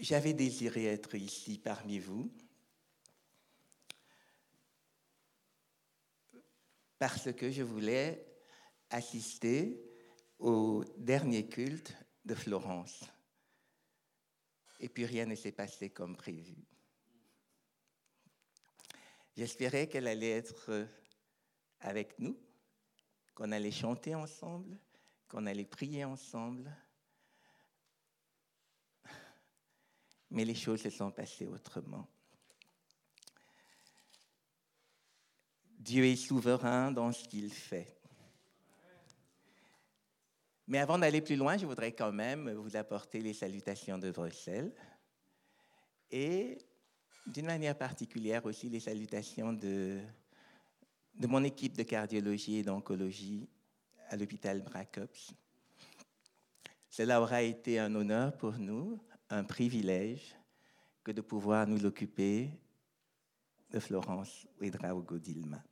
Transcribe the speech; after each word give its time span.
j'avais 0.00 0.32
désiré 0.32 0.86
être 0.86 1.14
ici 1.14 1.58
parmi 1.58 1.98
vous 1.98 2.32
parce 6.98 7.32
que 7.32 7.50
je 7.50 7.62
voulais 7.62 8.26
assister 8.90 9.82
au 10.38 10.84
dernier 10.96 11.48
culte 11.48 11.94
de 12.24 12.34
Florence. 12.34 13.04
Et 14.80 14.88
puis 14.88 15.04
rien 15.04 15.26
ne 15.26 15.34
s'est 15.34 15.52
passé 15.52 15.90
comme 15.90 16.16
prévu. 16.16 16.56
J'espérais 19.36 19.86
qu'elle 19.86 20.06
allait 20.06 20.30
être 20.30 20.88
avec 21.80 22.18
nous, 22.18 22.38
qu'on 23.34 23.52
allait 23.52 23.70
chanter 23.70 24.14
ensemble, 24.14 24.78
qu'on 25.28 25.46
allait 25.46 25.64
prier 25.64 26.04
ensemble. 26.04 26.74
Mais 30.30 30.44
les 30.44 30.54
choses 30.54 30.82
se 30.82 30.90
sont 30.90 31.10
passées 31.10 31.46
autrement. 31.46 32.08
Dieu 35.78 36.04
est 36.04 36.16
souverain 36.16 36.92
dans 36.92 37.10
ce 37.10 37.24
qu'il 37.24 37.50
fait. 37.52 37.96
Mais 40.68 40.78
avant 40.78 40.98
d'aller 40.98 41.20
plus 41.20 41.36
loin, 41.36 41.56
je 41.56 41.66
voudrais 41.66 41.92
quand 41.92 42.12
même 42.12 42.52
vous 42.52 42.76
apporter 42.76 43.20
les 43.20 43.34
salutations 43.34 43.98
de 43.98 44.12
Bruxelles 44.12 44.72
et 46.10 46.58
d'une 47.26 47.46
manière 47.46 47.76
particulière 47.76 48.44
aussi 48.44 48.68
les 48.68 48.80
salutations 48.80 49.52
de, 49.52 50.00
mon 51.18 51.42
équipe 51.44 51.76
de 51.76 51.82
cardiologie 51.82 52.58
et 52.58 52.62
d'oncologie 52.62 53.48
à 54.10 54.16
l'hôpital 54.16 54.62
Bracops. 54.62 55.32
Cela 56.88 57.20
aura 57.20 57.42
été 57.42 57.78
un 57.78 57.94
honneur 57.94 58.36
pour 58.36 58.52
nous, 58.58 59.00
un 59.30 59.44
privilège 59.44 60.36
que 61.04 61.12
de 61.12 61.20
pouvoir 61.20 61.66
nous 61.66 61.86
occuper 61.86 62.50
de 63.70 63.78
Florence 63.78 64.46
Ouedraogo 64.60 65.18
Dilma. 65.18 65.62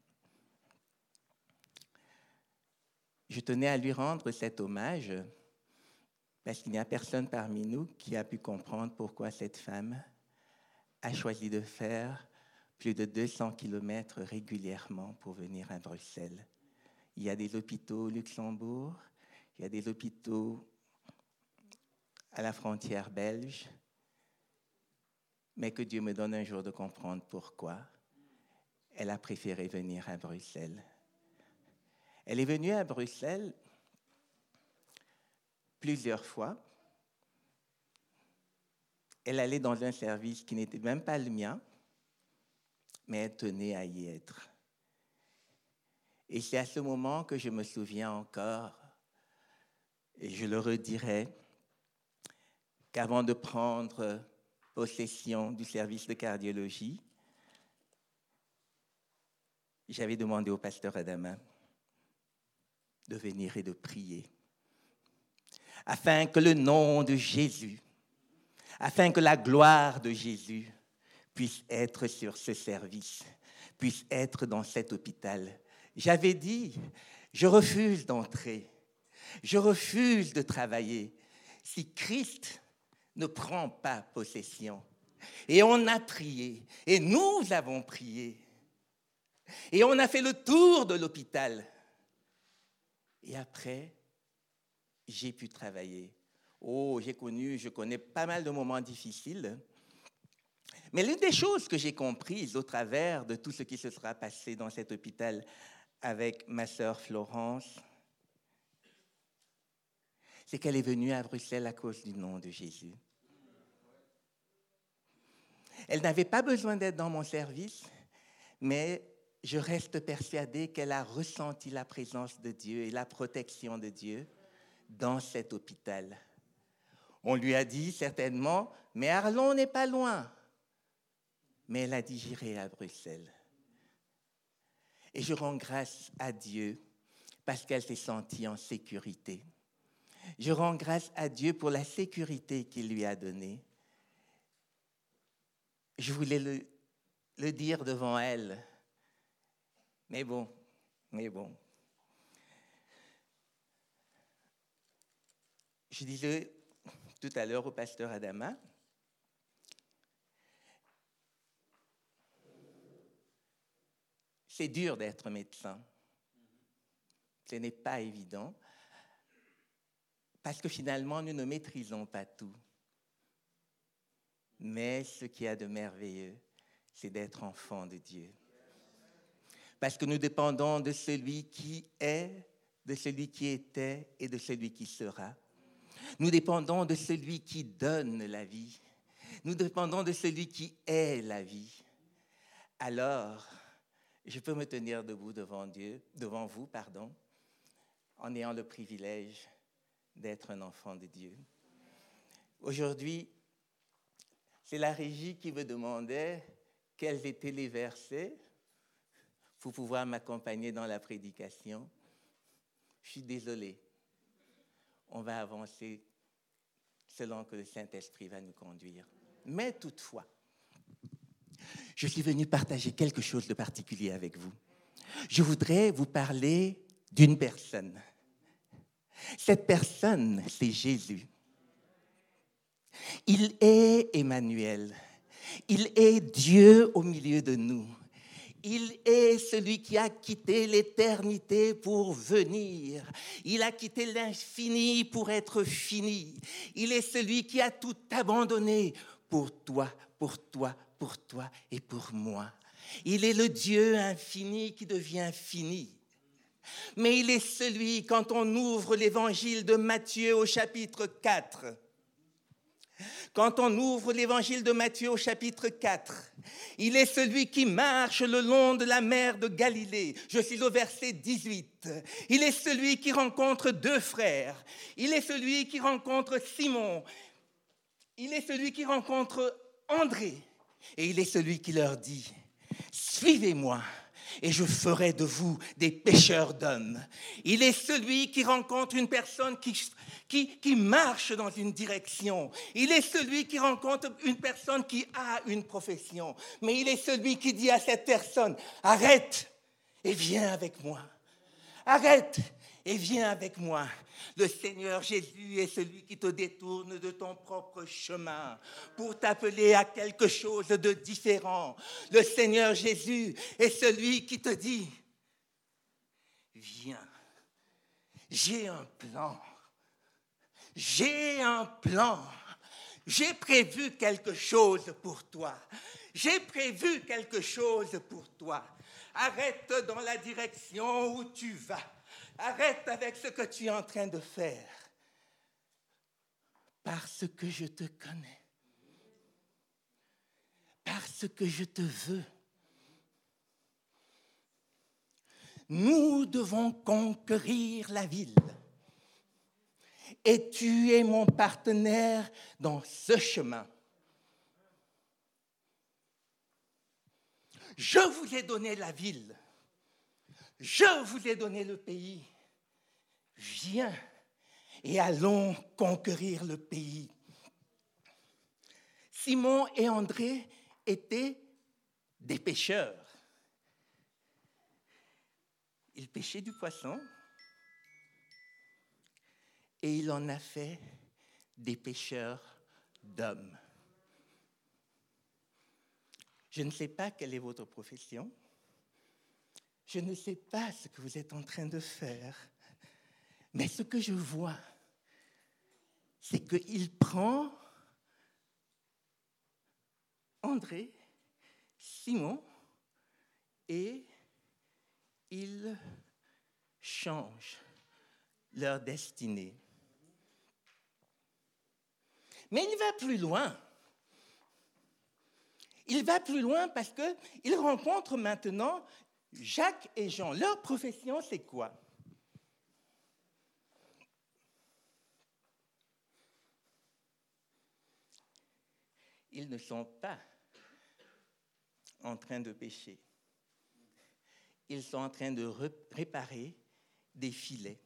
Je 3.28 3.40
tenais 3.40 3.68
à 3.68 3.76
lui 3.76 3.92
rendre 3.92 4.30
cet 4.30 4.60
hommage 4.60 5.12
parce 6.44 6.62
qu'il 6.62 6.72
n'y 6.72 6.78
a 6.78 6.84
personne 6.84 7.28
parmi 7.28 7.66
nous 7.66 7.86
qui 7.98 8.16
a 8.16 8.24
pu 8.24 8.38
comprendre 8.38 8.94
pourquoi 8.94 9.30
cette 9.30 9.58
femme 9.58 10.02
a 11.02 11.12
choisi 11.12 11.50
de 11.50 11.60
faire 11.60 12.26
plus 12.78 12.94
de 12.94 13.04
200 13.04 13.52
kilomètres 13.52 14.22
régulièrement 14.22 15.14
pour 15.14 15.34
venir 15.34 15.70
à 15.70 15.78
Bruxelles. 15.78 16.46
Il 17.16 17.24
y 17.24 17.30
a 17.30 17.36
des 17.36 17.56
hôpitaux 17.56 18.04
au 18.04 18.08
Luxembourg, 18.08 18.94
il 19.58 19.62
y 19.62 19.66
a 19.66 19.68
des 19.68 19.88
hôpitaux 19.88 20.66
à 22.38 22.42
la 22.42 22.52
frontière 22.52 23.10
belge, 23.10 23.68
mais 25.56 25.72
que 25.72 25.82
Dieu 25.82 26.00
me 26.00 26.14
donne 26.14 26.34
un 26.34 26.44
jour 26.44 26.62
de 26.62 26.70
comprendre 26.70 27.24
pourquoi 27.28 27.80
elle 28.94 29.10
a 29.10 29.18
préféré 29.18 29.66
venir 29.66 30.08
à 30.08 30.16
Bruxelles. 30.16 30.80
Elle 32.24 32.38
est 32.38 32.44
venue 32.44 32.70
à 32.70 32.84
Bruxelles 32.84 33.52
plusieurs 35.80 36.24
fois. 36.24 36.56
Elle 39.24 39.40
allait 39.40 39.58
dans 39.58 39.82
un 39.82 39.90
service 39.90 40.44
qui 40.44 40.54
n'était 40.54 40.78
même 40.78 41.02
pas 41.02 41.18
le 41.18 41.30
mien, 41.30 41.60
mais 43.08 43.18
elle 43.18 43.36
tenait 43.36 43.74
à 43.74 43.84
y 43.84 44.06
être. 44.06 44.48
Et 46.28 46.40
c'est 46.40 46.58
à 46.58 46.66
ce 46.66 46.78
moment 46.78 47.24
que 47.24 47.36
je 47.36 47.50
me 47.50 47.64
souviens 47.64 48.12
encore, 48.12 48.78
et 50.20 50.30
je 50.30 50.46
le 50.46 50.60
redirai, 50.60 51.26
qu'avant 52.98 53.22
de 53.22 53.32
prendre 53.32 54.20
possession 54.74 55.52
du 55.52 55.64
service 55.64 56.08
de 56.08 56.14
cardiologie, 56.14 57.00
j'avais 59.88 60.16
demandé 60.16 60.50
au 60.50 60.58
pasteur 60.58 60.96
Adama 60.96 61.36
de 63.06 63.14
venir 63.14 63.56
et 63.56 63.62
de 63.62 63.70
prier, 63.70 64.28
afin 65.86 66.26
que 66.26 66.40
le 66.40 66.54
nom 66.54 67.04
de 67.04 67.14
Jésus, 67.14 67.80
afin 68.80 69.12
que 69.12 69.20
la 69.20 69.36
gloire 69.36 70.00
de 70.00 70.10
Jésus 70.10 70.68
puisse 71.32 71.62
être 71.70 72.08
sur 72.08 72.36
ce 72.36 72.52
service, 72.52 73.22
puisse 73.78 74.04
être 74.10 74.44
dans 74.44 74.64
cet 74.64 74.92
hôpital. 74.92 75.48
J'avais 75.94 76.34
dit, 76.34 76.74
je 77.32 77.46
refuse 77.46 78.06
d'entrer, 78.06 78.68
je 79.44 79.56
refuse 79.56 80.32
de 80.32 80.42
travailler 80.42 81.14
si 81.62 81.92
Christ 81.92 82.60
ne 83.18 83.26
prend 83.26 83.68
pas 83.68 84.00
possession. 84.00 84.82
Et 85.46 85.62
on 85.62 85.86
a 85.86 86.00
prié, 86.00 86.64
et 86.86 87.00
nous 87.00 87.42
avons 87.50 87.82
prié, 87.82 88.40
et 89.72 89.82
on 89.84 89.98
a 89.98 90.08
fait 90.08 90.22
le 90.22 90.32
tour 90.32 90.86
de 90.86 90.94
l'hôpital. 90.94 91.66
Et 93.24 93.36
après, 93.36 93.92
j'ai 95.06 95.32
pu 95.32 95.48
travailler. 95.48 96.12
Oh, 96.60 97.00
j'ai 97.02 97.14
connu, 97.14 97.58
je 97.58 97.68
connais 97.68 97.98
pas 97.98 98.26
mal 98.26 98.44
de 98.44 98.50
moments 98.50 98.80
difficiles. 98.80 99.58
Mais 100.92 101.02
l'une 101.02 101.16
des 101.16 101.32
choses 101.32 101.68
que 101.68 101.76
j'ai 101.76 101.92
comprises 101.92 102.56
au 102.56 102.62
travers 102.62 103.26
de 103.26 103.36
tout 103.36 103.52
ce 103.52 103.62
qui 103.62 103.76
se 103.76 103.90
sera 103.90 104.14
passé 104.14 104.56
dans 104.56 104.70
cet 104.70 104.92
hôpital 104.92 105.44
avec 106.00 106.46
ma 106.48 106.66
sœur 106.66 107.00
Florence, 107.00 107.78
c'est 110.46 110.58
qu'elle 110.58 110.76
est 110.76 110.82
venue 110.82 111.12
à 111.12 111.22
Bruxelles 111.22 111.66
à 111.66 111.72
cause 111.72 112.02
du 112.04 112.14
nom 112.14 112.38
de 112.38 112.48
Jésus. 112.48 112.94
Elle 115.88 116.02
n'avait 116.02 116.26
pas 116.26 116.42
besoin 116.42 116.76
d'être 116.76 116.96
dans 116.96 117.10
mon 117.10 117.24
service, 117.24 117.84
mais 118.60 119.02
je 119.42 119.58
reste 119.58 120.00
persuadée 120.00 120.68
qu'elle 120.68 120.92
a 120.92 121.02
ressenti 121.02 121.70
la 121.70 121.84
présence 121.84 122.40
de 122.40 122.52
Dieu 122.52 122.82
et 122.84 122.90
la 122.90 123.06
protection 123.06 123.78
de 123.78 123.88
Dieu 123.88 124.28
dans 124.90 125.18
cet 125.18 125.52
hôpital. 125.52 126.18
On 127.24 127.34
lui 127.34 127.54
a 127.54 127.64
dit 127.64 127.90
certainement, 127.90 128.70
mais 128.94 129.08
Arlon 129.08 129.54
n'est 129.54 129.66
pas 129.66 129.86
loin. 129.86 130.30
Mais 131.68 131.80
elle 131.80 131.94
a 131.94 132.02
dit, 132.02 132.18
j'irai 132.18 132.58
à 132.58 132.68
Bruxelles. 132.68 133.32
Et 135.14 135.22
je 135.22 135.34
rends 135.34 135.56
grâce 135.56 136.10
à 136.18 136.32
Dieu 136.32 136.82
parce 137.44 137.64
qu'elle 137.64 137.82
s'est 137.82 137.96
sentie 137.96 138.46
en 138.46 138.56
sécurité. 138.56 139.42
Je 140.38 140.52
rends 140.52 140.74
grâce 140.74 141.10
à 141.16 141.28
Dieu 141.28 141.54
pour 141.54 141.70
la 141.70 141.84
sécurité 141.84 142.64
qu'il 142.64 142.88
lui 142.88 143.04
a 143.04 143.16
donnée. 143.16 143.64
Je 145.98 146.12
voulais 146.12 146.38
le, 146.38 147.52
dire 147.52 147.84
devant 147.84 148.18
elle 148.18 148.64
mais 150.10 150.24
bon, 150.24 150.48
mais 151.12 151.28
bon. 151.28 151.54
Je 155.90 156.04
disais 156.04 156.54
tout 157.20 157.30
à 157.34 157.44
l'heure 157.44 157.66
au 157.66 157.72
pasteur 157.72 158.10
Adama, 158.10 158.56
c'est 164.46 164.68
dur 164.68 164.96
d'être 164.96 165.28
médecin. 165.28 165.84
Ce 167.44 167.56
n'est 167.56 167.70
pas 167.70 168.00
évident 168.00 168.54
parce 170.42 170.62
que 170.62 170.68
finalement, 170.68 171.20
nous 171.20 171.34
ne 171.34 171.44
maîtrisons 171.44 172.06
pas 172.06 172.24
tout. 172.24 172.56
Mais 174.60 175.04
ce 175.04 175.24
qu'il 175.26 175.46
y 175.46 175.48
a 175.48 175.56
de 175.56 175.66
merveilleux, 175.66 176.36
c'est 176.92 177.10
d'être 177.10 177.44
enfant 177.44 177.86
de 177.86 177.96
Dieu 177.96 178.32
parce 179.80 179.96
que 179.96 180.04
nous 180.04 180.18
dépendons 180.18 180.80
de 180.80 180.92
celui 180.92 181.44
qui 181.44 181.86
est, 182.00 182.44
de 182.84 182.94
celui 182.94 183.28
qui 183.28 183.46
était 183.46 184.08
et 184.18 184.28
de 184.28 184.38
celui 184.38 184.72
qui 184.72 184.86
sera. 184.86 185.34
Nous 186.18 186.30
dépendons 186.30 186.84
de 186.84 186.94
celui 186.94 187.40
qui 187.40 187.64
donne 187.64 188.24
la 188.24 188.44
vie. 188.44 188.80
Nous 189.44 189.54
dépendons 189.54 190.02
de 190.02 190.12
celui 190.12 190.48
qui 190.48 190.76
est 190.86 191.22
la 191.22 191.42
vie. 191.42 191.84
Alors, 192.78 193.46
je 194.24 194.40
peux 194.40 194.54
me 194.54 194.64
tenir 194.64 195.04
debout 195.04 195.32
devant 195.32 195.66
Dieu, 195.66 196.02
devant 196.14 196.46
vous, 196.46 196.66
pardon, 196.66 197.14
en 198.18 198.34
ayant 198.34 198.52
le 198.52 198.64
privilège 198.64 199.48
d'être 200.16 200.50
un 200.50 200.60
enfant 200.60 200.96
de 200.96 201.06
Dieu. 201.06 201.36
Aujourd'hui, 202.60 203.28
c'est 204.68 204.76
la 204.76 204.92
régie 204.92 205.36
qui 205.36 205.50
me 205.50 205.64
demandait 205.64 206.46
quels 206.94 207.24
étaient 207.24 207.52
les 207.52 207.68
versets 207.68 208.36
pour 209.60 209.72
pouvoir 209.72 210.04
m'accompagner 210.04 210.72
dans 210.72 210.84
la 210.84 211.00
prédication. 211.00 211.88
Je 213.00 213.12
suis 213.12 213.22
désolé. 213.22 213.80
On 215.08 215.22
va 215.22 215.40
avancer 215.40 216.04
selon 217.06 217.44
que 217.44 217.56
le 217.56 217.64
Saint-Esprit 217.64 218.28
va 218.28 218.42
nous 218.42 218.52
conduire. 218.52 219.08
Mais 219.46 219.72
toutefois, 219.72 220.26
je 221.96 222.06
suis 222.06 222.20
venu 222.20 222.44
partager 222.44 222.92
quelque 222.92 223.22
chose 223.22 223.48
de 223.48 223.54
particulier 223.54 224.10
avec 224.10 224.36
vous. 224.36 224.52
Je 225.30 225.42
voudrais 225.42 225.92
vous 225.92 226.04
parler 226.04 226.84
d'une 227.10 227.38
personne. 227.38 227.98
Cette 229.38 229.66
personne, 229.66 230.44
c'est 230.46 230.72
Jésus. 230.72 231.26
Il 233.26 233.54
est 233.60 234.10
Emmanuel. 234.14 234.94
Il 235.68 235.90
est 235.96 236.20
Dieu 236.20 236.90
au 236.94 237.02
milieu 237.02 237.42
de 237.42 237.56
nous. 237.56 237.86
Il 238.62 238.98
est 239.04 239.38
celui 239.38 239.80
qui 239.80 239.96
a 239.96 240.08
quitté 240.08 240.66
l'éternité 240.66 241.74
pour 241.74 242.12
venir. 242.12 243.04
Il 243.44 243.62
a 243.62 243.70
quitté 243.70 244.06
l'infini 244.06 245.04
pour 245.04 245.30
être 245.30 245.62
fini. 245.64 246.34
Il 246.74 246.92
est 246.92 247.02
celui 247.02 247.44
qui 247.44 247.60
a 247.60 247.70
tout 247.70 247.96
abandonné 248.10 248.94
pour 249.28 249.52
toi, 249.64 249.88
pour 250.18 250.38
toi, 250.38 250.74
pour 250.98 251.18
toi 251.18 251.50
et 251.70 251.80
pour 251.80 252.10
moi. 252.12 252.50
Il 253.04 253.24
est 253.24 253.32
le 253.32 253.48
Dieu 253.48 253.96
infini 253.96 254.74
qui 254.74 254.86
devient 254.86 255.30
fini. 255.32 255.92
Mais 256.96 257.18
il 257.18 257.30
est 257.30 257.38
celui, 257.38 258.04
quand 258.04 258.32
on 258.32 258.54
ouvre 258.54 258.96
l'évangile 258.96 259.64
de 259.64 259.76
Matthieu 259.76 260.36
au 260.36 260.44
chapitre 260.46 261.06
4, 261.06 261.66
quand 263.32 263.60
on 263.60 263.76
ouvre 263.76 264.12
l'évangile 264.12 264.62
de 264.62 264.72
Matthieu 264.72 265.10
au 265.10 265.16
chapitre 265.16 265.68
4, 265.68 266.32
il 266.78 266.96
est 266.96 267.06
celui 267.06 267.48
qui 267.48 267.66
marche 267.66 268.22
le 268.22 268.40
long 268.40 268.74
de 268.74 268.84
la 268.84 269.00
mer 269.00 269.38
de 269.38 269.48
Galilée. 269.48 270.14
Je 270.28 270.40
suis 270.40 270.62
au 270.62 270.70
verset 270.70 271.12
18. 271.12 271.88
Il 272.28 272.42
est 272.42 272.52
celui 272.52 272.98
qui 272.98 273.12
rencontre 273.12 273.70
deux 273.70 274.00
frères. 274.00 274.64
Il 274.96 275.12
est 275.12 275.20
celui 275.20 275.66
qui 275.68 275.80
rencontre 275.80 276.40
Simon. 276.56 277.04
Il 278.16 278.32
est 278.32 278.46
celui 278.46 278.72
qui 278.72 278.84
rencontre 278.84 279.56
André. 279.88 280.34
Et 280.96 281.06
il 281.06 281.18
est 281.18 281.24
celui 281.24 281.60
qui 281.60 281.72
leur 281.72 281.96
dit, 281.96 282.32
suivez-moi 282.90 283.80
et 284.42 284.52
je 284.52 284.64
ferai 284.64 285.12
de 285.12 285.24
vous 285.24 285.58
des 285.76 285.90
pêcheurs 285.90 286.54
d'hommes. 286.54 287.04
Il 287.44 287.62
est 287.62 287.72
celui 287.72 288.30
qui 288.30 288.44
rencontre 288.44 288.96
une 288.96 289.08
personne 289.08 289.58
qui, 289.58 289.90
qui, 290.28 290.58
qui, 290.58 290.76
marche 290.76 291.32
dans 291.32 291.50
une 291.50 291.72
direction. 291.72 292.50
Il 292.74 292.92
est 292.92 293.02
celui 293.02 293.46
qui 293.46 293.58
rencontre 293.58 294.12
une 294.24 294.36
personne 294.36 294.84
qui 294.84 295.06
a 295.14 295.40
une 295.46 295.64
profession. 295.64 296.34
Mais 296.62 296.80
il 296.80 296.88
est 296.88 297.02
celui 297.02 297.36
qui 297.36 297.52
dit 297.52 297.70
à 297.70 297.78
cette 297.78 298.04
personne, 298.04 298.56
arrête 298.82 299.50
et 300.04 300.12
viens 300.12 300.52
avec 300.52 300.82
moi. 300.82 301.00
Arrête 301.86 302.38
et 302.88 302.96
viens 302.96 303.28
avec 303.28 303.58
moi. 303.58 303.86
Le 304.34 304.48
Seigneur 304.48 305.02
Jésus 305.02 305.60
est 305.60 305.66
celui 305.66 306.04
qui 306.04 306.16
te 306.16 306.28
détourne 306.28 306.98
de 306.98 307.10
ton 307.10 307.34
propre 307.34 307.84
chemin 307.84 308.58
pour 308.96 309.18
t'appeler 309.18 309.74
à 309.74 309.84
quelque 309.84 310.26
chose 310.26 310.68
de 310.68 310.94
différent. 310.94 311.76
Le 312.10 312.22
Seigneur 312.22 312.74
Jésus 312.74 313.34
est 313.58 313.68
celui 313.68 314.24
qui 314.24 314.40
te 314.40 314.48
dit, 314.48 314.88
viens, 316.54 317.06
j'ai 318.30 318.68
un 318.68 318.86
plan, 318.98 319.38
j'ai 320.74 321.42
un 321.42 321.66
plan, 321.66 322.24
j'ai 323.06 323.34
prévu 323.34 323.96
quelque 323.98 324.32
chose 324.32 324.94
pour 325.02 325.24
toi, 325.24 325.54
j'ai 326.14 326.40
prévu 326.40 327.02
quelque 327.02 327.42
chose 327.42 328.00
pour 328.08 328.26
toi. 328.30 328.66
Arrête 329.12 329.74
dans 329.86 330.00
la 330.00 330.16
direction 330.16 331.14
où 331.16 331.24
tu 331.24 331.52
vas 331.52 331.97
Arrête 332.38 332.86
avec 332.86 333.16
ce 333.16 333.28
que 333.28 333.42
tu 333.42 333.66
es 333.66 333.70
en 333.70 333.82
train 333.82 334.06
de 334.06 334.20
faire. 334.20 334.70
Parce 336.82 337.26
que 337.36 337.50
je 337.50 337.66
te 337.66 337.84
connais. 337.84 338.42
Parce 340.84 341.26
que 341.28 341.44
je 341.44 341.64
te 341.64 341.82
veux. 341.82 342.24
Nous 345.68 346.24
devons 346.24 346.72
conquérir 346.72 347.90
la 347.90 348.06
ville. 348.06 348.34
Et 350.24 350.48
tu 350.48 350.92
es 350.92 351.04
mon 351.04 351.26
partenaire 351.26 352.30
dans 352.58 352.82
ce 352.84 353.18
chemin. 353.18 353.68
Je 357.76 358.00
vous 358.00 358.34
ai 358.34 358.42
donné 358.42 358.74
la 358.76 358.92
ville. 358.92 359.37
Je 360.58 361.04
vous 361.04 361.26
ai 361.28 361.36
donné 361.36 361.64
le 361.64 361.76
pays. 361.76 362.24
Viens 363.36 363.94
et 364.82 364.98
allons 364.98 365.54
conquérir 365.76 366.44
le 366.44 366.56
pays. 366.56 367.10
Simon 369.10 369.66
et 369.74 369.88
André 369.88 370.48
étaient 370.86 371.36
des 372.20 372.38
pêcheurs. 372.38 373.04
Ils 375.94 376.08
pêchaient 376.08 376.40
du 376.40 376.52
poisson 376.52 377.00
et 379.82 379.96
il 379.96 380.10
en 380.10 380.28
a 380.28 380.38
fait 380.38 380.80
des 381.56 381.76
pêcheurs 381.76 382.58
d'hommes. 383.02 383.56
Je 386.50 386.62
ne 386.62 386.70
sais 386.70 386.88
pas 386.88 387.10
quelle 387.10 387.34
est 387.34 387.38
votre 387.38 387.64
profession. 387.64 388.30
Je 389.88 390.00
ne 390.00 390.14
sais 390.14 390.36
pas 390.36 390.70
ce 390.70 390.88
que 390.88 391.00
vous 391.00 391.16
êtes 391.16 391.32
en 391.32 391.42
train 391.42 391.64
de 391.64 391.80
faire, 391.80 392.36
mais 393.54 393.66
ce 393.66 393.82
que 393.82 393.98
je 393.98 394.12
vois, 394.12 394.58
c'est 396.20 396.46
qu'il 396.46 396.94
prend 396.98 397.50
André, 400.42 400.92
Simon, 401.78 402.44
et 403.66 404.06
il 405.30 405.78
change 406.82 407.56
leur 408.52 408.80
destinée. 408.80 409.58
Mais 412.50 412.62
il 412.62 412.78
va 412.78 412.92
plus 412.98 413.16
loin. 413.16 413.58
Il 415.86 416.04
va 416.04 416.20
plus 416.20 416.42
loin 416.42 416.68
parce 416.68 416.90
qu'il 416.90 417.54
rencontre 417.54 418.18
maintenant 418.18 418.84
Jacques 419.32 419.88
et 419.96 420.08
Jean, 420.08 420.32
leur 420.32 420.60
profession, 420.62 421.20
c'est 421.20 421.44
quoi? 421.44 421.72
Ils 429.30 429.48
ne 429.48 429.58
sont 429.58 429.84
pas 429.84 430.18
en 432.02 432.16
train 432.16 432.40
de 432.40 432.52
pêcher. 432.52 433.00
Ils 434.68 434.82
sont 434.82 434.98
en 434.98 435.10
train 435.10 435.30
de 435.30 435.44
réparer 435.92 436.56
des 437.14 437.30
filets. 437.30 437.80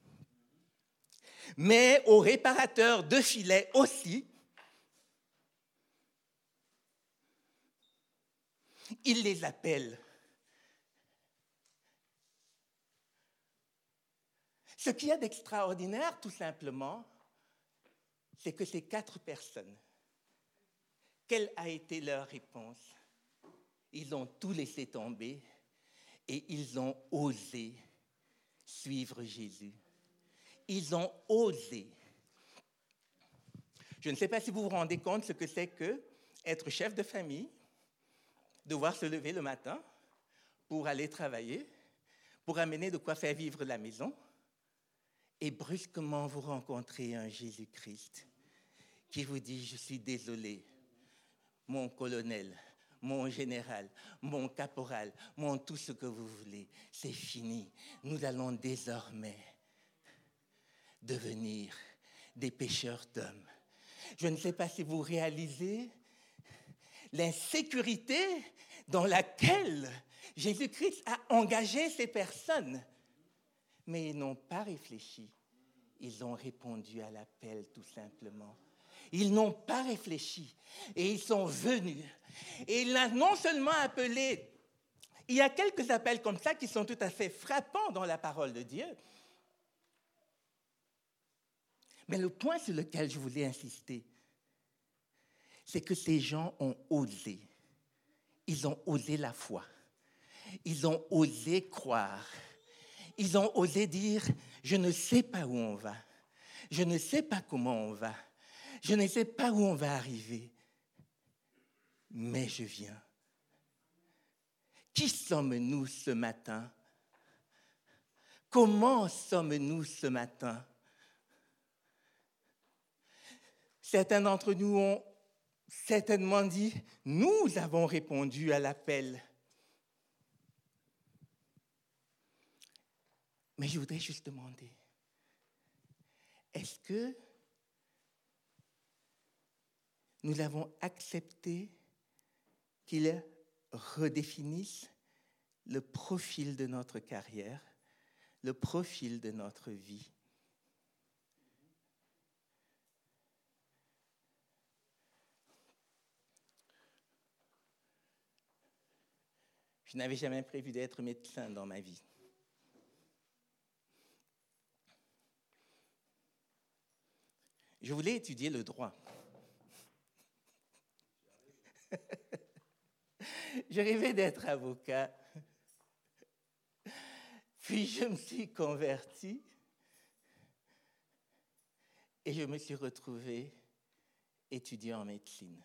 Mais 1.57 2.01
aux 2.07 2.19
réparateurs 2.19 3.03
de 3.03 3.21
filets 3.21 3.69
aussi, 3.73 4.27
ils 9.03 9.21
les 9.21 9.43
appellent 9.43 9.97
Ce 14.83 14.89
qu'il 14.89 15.07
y 15.07 15.11
a 15.13 15.17
d'extraordinaire, 15.17 16.19
tout 16.19 16.29
simplement, 16.29 17.07
c'est 18.37 18.51
que 18.51 18.65
ces 18.65 18.81
quatre 18.81 19.17
personnes, 19.17 19.77
quelle 21.25 21.49
a 21.55 21.69
été 21.69 22.01
leur 22.01 22.27
réponse? 22.27 22.93
Ils 23.93 24.13
ont 24.13 24.25
tout 24.25 24.51
laissé 24.51 24.85
tomber 24.85 25.41
et 26.27 26.43
ils 26.49 26.77
ont 26.77 26.97
osé 27.11 27.77
suivre 28.65 29.23
Jésus. 29.23 29.71
Ils 30.67 30.93
ont 30.93 31.09
osé. 31.29 31.89
Je 34.01 34.09
ne 34.09 34.17
sais 34.17 34.27
pas 34.27 34.41
si 34.41 34.51
vous 34.51 34.63
vous 34.63 34.67
rendez 34.67 34.97
compte 34.97 35.23
ce 35.23 35.31
que 35.31 35.47
c'est 35.47 35.67
que 35.67 36.03
être 36.43 36.69
chef 36.69 36.93
de 36.93 37.03
famille, 37.03 37.49
devoir 38.65 38.97
se 38.97 39.05
lever 39.05 39.31
le 39.31 39.41
matin 39.41 39.81
pour 40.67 40.87
aller 40.87 41.09
travailler, 41.09 41.65
pour 42.43 42.59
amener 42.59 42.91
de 42.91 42.97
quoi 42.97 43.15
faire 43.15 43.33
vivre 43.33 43.63
la 43.63 43.77
maison, 43.77 44.13
et 45.43 45.51
brusquement 45.51 46.25
vous 46.25 46.39
rencontrez 46.39 47.15
un 47.15 47.27
Jésus-Christ 47.27 48.25
qui 49.11 49.25
vous 49.25 49.39
dit, 49.39 49.65
je 49.65 49.75
suis 49.75 49.99
désolé, 49.99 50.65
mon 51.67 51.89
colonel, 51.89 52.57
mon 53.01 53.29
général, 53.29 53.89
mon 54.21 54.47
caporal, 54.47 55.11
mon 55.35 55.57
tout 55.57 55.75
ce 55.75 55.91
que 55.91 56.05
vous 56.05 56.25
voulez, 56.25 56.69
c'est 56.93 57.11
fini. 57.11 57.69
Nous 58.05 58.23
allons 58.23 58.53
désormais 58.53 59.37
devenir 61.01 61.75
des 62.33 62.49
pêcheurs 62.49 63.05
d'hommes. 63.13 63.49
Je 64.17 64.29
ne 64.29 64.37
sais 64.37 64.53
pas 64.53 64.69
si 64.69 64.83
vous 64.83 65.01
réalisez 65.01 65.91
l'insécurité 67.11 68.45
dans 68.87 69.05
laquelle 69.05 69.91
Jésus-Christ 70.37 71.03
a 71.05 71.19
engagé 71.35 71.89
ces 71.89 72.07
personnes 72.07 72.81
mais 73.87 74.09
ils 74.09 74.17
n'ont 74.17 74.35
pas 74.35 74.63
réfléchi. 74.63 75.29
Ils 75.99 76.23
ont 76.23 76.33
répondu 76.33 77.01
à 77.01 77.11
l'appel 77.11 77.65
tout 77.73 77.83
simplement. 77.83 78.57
Ils 79.11 79.31
n'ont 79.33 79.51
pas 79.51 79.83
réfléchi 79.83 80.55
et 80.95 81.11
ils 81.11 81.19
sont 81.19 81.45
venus. 81.45 82.03
Et 82.67 82.81
il 82.81 82.95
a 82.95 83.09
non 83.09 83.35
seulement 83.35 83.71
appelé, 83.81 84.49
il 85.27 85.35
y 85.35 85.41
a 85.41 85.49
quelques 85.49 85.89
appels 85.91 86.21
comme 86.21 86.37
ça 86.37 86.55
qui 86.55 86.67
sont 86.67 86.85
tout 86.85 86.97
à 86.99 87.09
fait 87.09 87.29
frappants 87.29 87.91
dans 87.91 88.05
la 88.05 88.17
parole 88.17 88.53
de 88.53 88.63
Dieu. 88.63 88.85
Mais 92.07 92.17
le 92.17 92.29
point 92.29 92.59
sur 92.59 92.73
lequel 92.73 93.09
je 93.09 93.19
voulais 93.19 93.45
insister, 93.45 94.03
c'est 95.65 95.81
que 95.81 95.95
ces 95.95 96.19
gens 96.19 96.53
ont 96.59 96.75
osé. 96.89 97.39
Ils 98.47 98.67
ont 98.67 98.77
osé 98.85 99.15
la 99.15 99.31
foi. 99.31 99.63
Ils 100.65 100.85
ont 100.85 101.05
osé 101.09 101.69
croire. 101.69 102.27
Ils 103.17 103.37
ont 103.37 103.55
osé 103.57 103.87
dire, 103.87 104.25
je 104.63 104.75
ne 104.75 104.91
sais 104.91 105.23
pas 105.23 105.45
où 105.45 105.55
on 105.55 105.75
va. 105.75 105.95
Je 106.71 106.83
ne 106.83 106.97
sais 106.97 107.21
pas 107.21 107.41
comment 107.41 107.75
on 107.75 107.93
va. 107.93 108.15
Je 108.81 108.95
ne 108.95 109.07
sais 109.07 109.25
pas 109.25 109.51
où 109.51 109.63
on 109.63 109.75
va 109.75 109.95
arriver. 109.95 110.51
Mais 112.11 112.47
je 112.47 112.63
viens. 112.63 113.01
Qui 114.93 115.09
sommes-nous 115.09 115.87
ce 115.87 116.11
matin? 116.11 116.71
Comment 118.49 119.07
sommes-nous 119.07 119.83
ce 119.83 120.07
matin 120.07 120.63
Certains 123.81 124.21
d'entre 124.21 124.53
nous 124.53 124.77
ont 124.77 125.03
certainement 125.67 126.43
dit, 126.43 126.73
nous 127.05 127.57
avons 127.57 127.85
répondu 127.85 128.53
à 128.53 128.59
l'appel. 128.59 129.21
Mais 133.57 133.67
je 133.67 133.79
voudrais 133.79 133.99
juste 133.99 134.25
demander, 134.25 134.71
est-ce 136.53 136.79
que 136.79 137.15
nous 140.23 140.39
avons 140.39 140.73
accepté 140.81 141.71
qu'il 142.85 143.23
redéfinisse 143.71 144.89
le 145.65 145.81
profil 145.81 146.55
de 146.55 146.67
notre 146.67 146.99
carrière, 146.99 147.61
le 148.41 148.53
profil 148.53 149.19
de 149.19 149.31
notre 149.31 149.71
vie? 149.71 150.11
Je 159.85 159.97
n'avais 159.99 160.15
jamais 160.15 160.41
prévu 160.41 160.71
d'être 160.71 161.03
médecin 161.03 161.51
dans 161.51 161.67
ma 161.67 161.79
vie. 161.79 162.01
Je 167.83 167.93
voulais 167.93 168.15
étudier 168.15 168.49
le 168.49 168.63
droit. 168.63 168.95
je 173.69 173.81
rêvais 173.81 174.13
d'être 174.13 174.47
avocat. 174.47 175.13
Puis 177.59 177.85
je 177.85 178.05
me 178.05 178.15
suis 178.15 178.53
converti 178.53 179.43
et 182.23 182.31
je 182.31 182.43
me 182.43 182.57
suis 182.57 182.75
retrouvé 182.75 183.53
étudiant 184.49 185.01
en 185.01 185.05
médecine. 185.05 185.61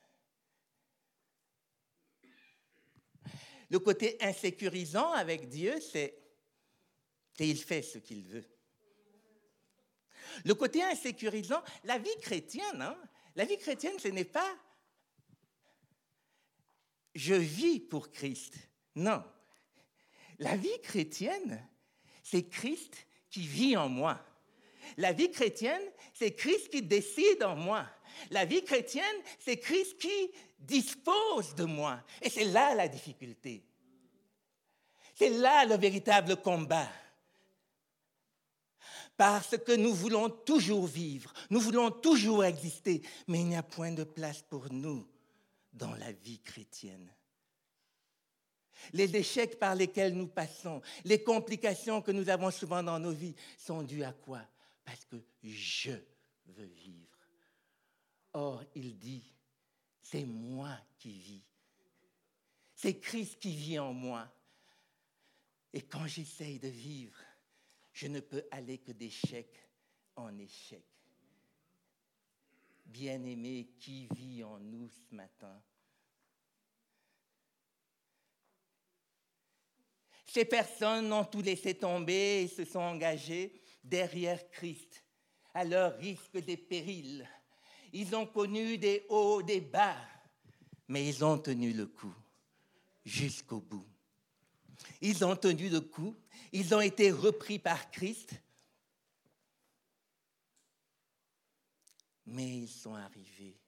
Le 3.70 3.78
côté 3.78 4.16
insécurisant 4.20 5.12
avec 5.12 5.48
Dieu, 5.48 5.80
c'est 5.80 6.18
qu'il 7.34 7.62
fait 7.62 7.82
ce 7.82 7.98
qu'il 7.98 8.24
veut. 8.24 8.57
Le 10.44 10.54
côté 10.54 10.82
insécurisant, 10.82 11.62
la 11.84 11.98
vie 11.98 12.18
chrétienne, 12.20 12.82
hein, 12.82 12.96
la 13.36 13.44
vie 13.44 13.58
chrétienne, 13.58 13.98
ce 13.98 14.08
n'est 14.08 14.24
pas 14.24 14.56
je 17.18 17.34
vis 17.34 17.80
pour 17.80 18.12
Christ. 18.12 18.54
Non. 18.94 19.24
La 20.38 20.56
vie 20.56 20.80
chrétienne, 20.82 21.66
c'est 22.22 22.48
Christ 22.48 22.94
qui 23.28 23.40
vit 23.40 23.76
en 23.76 23.88
moi. 23.88 24.20
La 24.96 25.12
vie 25.12 25.30
chrétienne, 25.30 25.82
c'est 26.14 26.32
Christ 26.32 26.68
qui 26.68 26.80
décide 26.80 27.42
en 27.42 27.56
moi. 27.56 27.86
La 28.30 28.44
vie 28.44 28.62
chrétienne, 28.62 29.04
c'est 29.40 29.58
Christ 29.58 29.98
qui 29.98 30.30
dispose 30.60 31.54
de 31.56 31.64
moi. 31.64 32.00
Et 32.22 32.30
c'est 32.30 32.44
là 32.44 32.74
la 32.74 32.86
difficulté. 32.86 33.64
C'est 35.14 35.30
là 35.30 35.64
le 35.64 35.76
véritable 35.76 36.36
combat. 36.36 36.88
Parce 39.18 39.58
que 39.58 39.72
nous 39.72 39.92
voulons 39.92 40.30
toujours 40.30 40.86
vivre, 40.86 41.32
nous 41.50 41.58
voulons 41.58 41.90
toujours 41.90 42.44
exister, 42.44 43.02
mais 43.26 43.40
il 43.40 43.48
n'y 43.48 43.56
a 43.56 43.64
point 43.64 43.90
de 43.90 44.04
place 44.04 44.42
pour 44.42 44.72
nous 44.72 45.04
dans 45.72 45.92
la 45.96 46.12
vie 46.12 46.38
chrétienne. 46.38 47.12
Les 48.92 49.16
échecs 49.16 49.58
par 49.58 49.74
lesquels 49.74 50.14
nous 50.14 50.28
passons, 50.28 50.80
les 51.04 51.20
complications 51.20 52.00
que 52.00 52.12
nous 52.12 52.28
avons 52.28 52.52
souvent 52.52 52.80
dans 52.80 53.00
nos 53.00 53.10
vies 53.10 53.34
sont 53.58 53.82
dues 53.82 54.04
à 54.04 54.12
quoi? 54.12 54.40
Parce 54.84 55.04
que 55.04 55.16
je 55.42 55.90
veux 56.46 56.70
vivre. 56.76 57.18
Or, 58.34 58.62
il 58.76 58.96
dit, 58.96 59.24
c'est 60.00 60.24
moi 60.24 60.78
qui 60.96 61.18
vis. 61.18 61.42
C'est 62.76 63.00
Christ 63.00 63.40
qui 63.40 63.56
vit 63.56 63.80
en 63.80 63.92
moi. 63.92 64.28
Et 65.72 65.82
quand 65.82 66.06
j'essaye 66.06 66.60
de 66.60 66.68
vivre, 66.68 67.18
je 67.98 68.06
ne 68.06 68.20
peux 68.20 68.44
aller 68.52 68.78
que 68.78 68.92
d'échec 68.92 69.48
en 70.14 70.38
échec. 70.38 70.84
Bien-aimé, 72.86 73.70
qui 73.76 74.06
vit 74.14 74.44
en 74.44 74.60
nous 74.60 74.88
ce 74.88 75.12
matin? 75.16 75.60
Ces 80.26 80.44
personnes 80.44 81.12
ont 81.12 81.24
tout 81.24 81.42
laissé 81.42 81.74
tomber 81.74 82.42
et 82.42 82.48
se 82.48 82.64
sont 82.64 82.78
engagées 82.78 83.60
derrière 83.82 84.48
Christ, 84.50 85.02
à 85.52 85.64
leur 85.64 85.96
risque 85.98 86.38
des 86.38 86.56
périls. 86.56 87.28
Ils 87.92 88.14
ont 88.14 88.26
connu 88.26 88.78
des 88.78 89.06
hauts, 89.08 89.42
des 89.42 89.60
bas, 89.60 89.96
mais 90.86 91.08
ils 91.08 91.24
ont 91.24 91.38
tenu 91.38 91.72
le 91.72 91.86
coup 91.86 92.14
jusqu'au 93.04 93.60
bout. 93.60 93.88
Ils 95.00 95.24
ont 95.24 95.36
tenu 95.36 95.68
le 95.68 95.80
coup, 95.80 96.14
ils 96.52 96.74
ont 96.74 96.80
été 96.80 97.10
repris 97.10 97.58
par 97.58 97.90
Christ, 97.90 98.34
mais 102.26 102.58
ils 102.58 102.68
sont 102.68 102.94
arrivés 102.94 103.58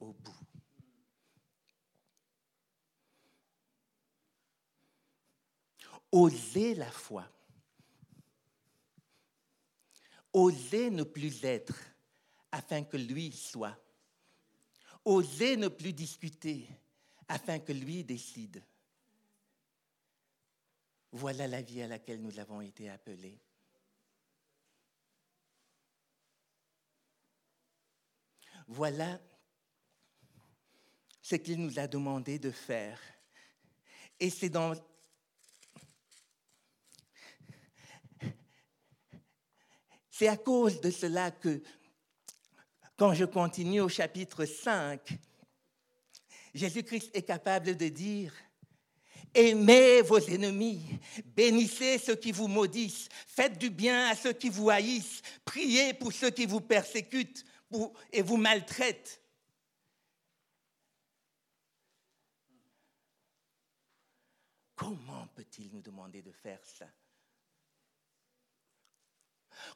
au 0.00 0.12
bout. 0.12 0.34
Oser 6.10 6.74
la 6.74 6.90
foi. 6.90 7.28
Oser 10.32 10.90
ne 10.90 11.02
plus 11.02 11.44
être 11.44 11.74
afin 12.50 12.84
que 12.84 12.96
lui 12.96 13.32
soit. 13.32 13.76
Oser 15.04 15.56
ne 15.56 15.68
plus 15.68 15.92
discuter 15.92 16.66
afin 17.28 17.58
que 17.58 17.72
lui 17.72 18.02
décide. 18.04 18.62
Voilà 21.12 21.46
la 21.46 21.62
vie 21.62 21.82
à 21.82 21.86
laquelle 21.86 22.20
nous 22.20 22.38
avons 22.38 22.60
été 22.60 22.88
appelés. 22.88 23.38
Voilà 28.66 29.20
ce 31.22 31.36
qu'il 31.36 31.62
nous 31.62 31.78
a 31.78 31.86
demandé 31.86 32.38
de 32.38 32.50
faire. 32.50 33.00
Et 34.20 34.30
c'est 34.30 34.50
dans 34.50 34.74
C'est 40.18 40.26
à 40.26 40.36
cause 40.36 40.80
de 40.80 40.90
cela 40.90 41.30
que, 41.30 41.62
quand 42.96 43.14
je 43.14 43.24
continue 43.24 43.80
au 43.80 43.88
chapitre 43.88 44.46
5, 44.46 45.16
Jésus-Christ 46.54 47.10
est 47.14 47.22
capable 47.22 47.76
de 47.76 47.88
dire, 47.88 48.32
Aimez 49.34 50.02
vos 50.02 50.18
ennemis, 50.18 50.80
bénissez 51.24 51.98
ceux 51.98 52.16
qui 52.16 52.32
vous 52.32 52.48
maudissent, 52.48 53.08
faites 53.26 53.58
du 53.58 53.70
bien 53.70 54.08
à 54.08 54.16
ceux 54.16 54.32
qui 54.32 54.48
vous 54.48 54.70
haïssent, 54.70 55.22
priez 55.44 55.92
pour 55.94 56.12
ceux 56.12 56.30
qui 56.30 56.46
vous 56.46 56.60
persécutent 56.60 57.44
et 58.12 58.22
vous 58.22 58.36
maltraitent. 58.36 59.22
Comment 64.74 65.26
peut-il 65.34 65.70
nous 65.72 65.82
demander 65.82 66.22
de 66.22 66.32
faire 66.32 66.64
ça? 66.64 66.86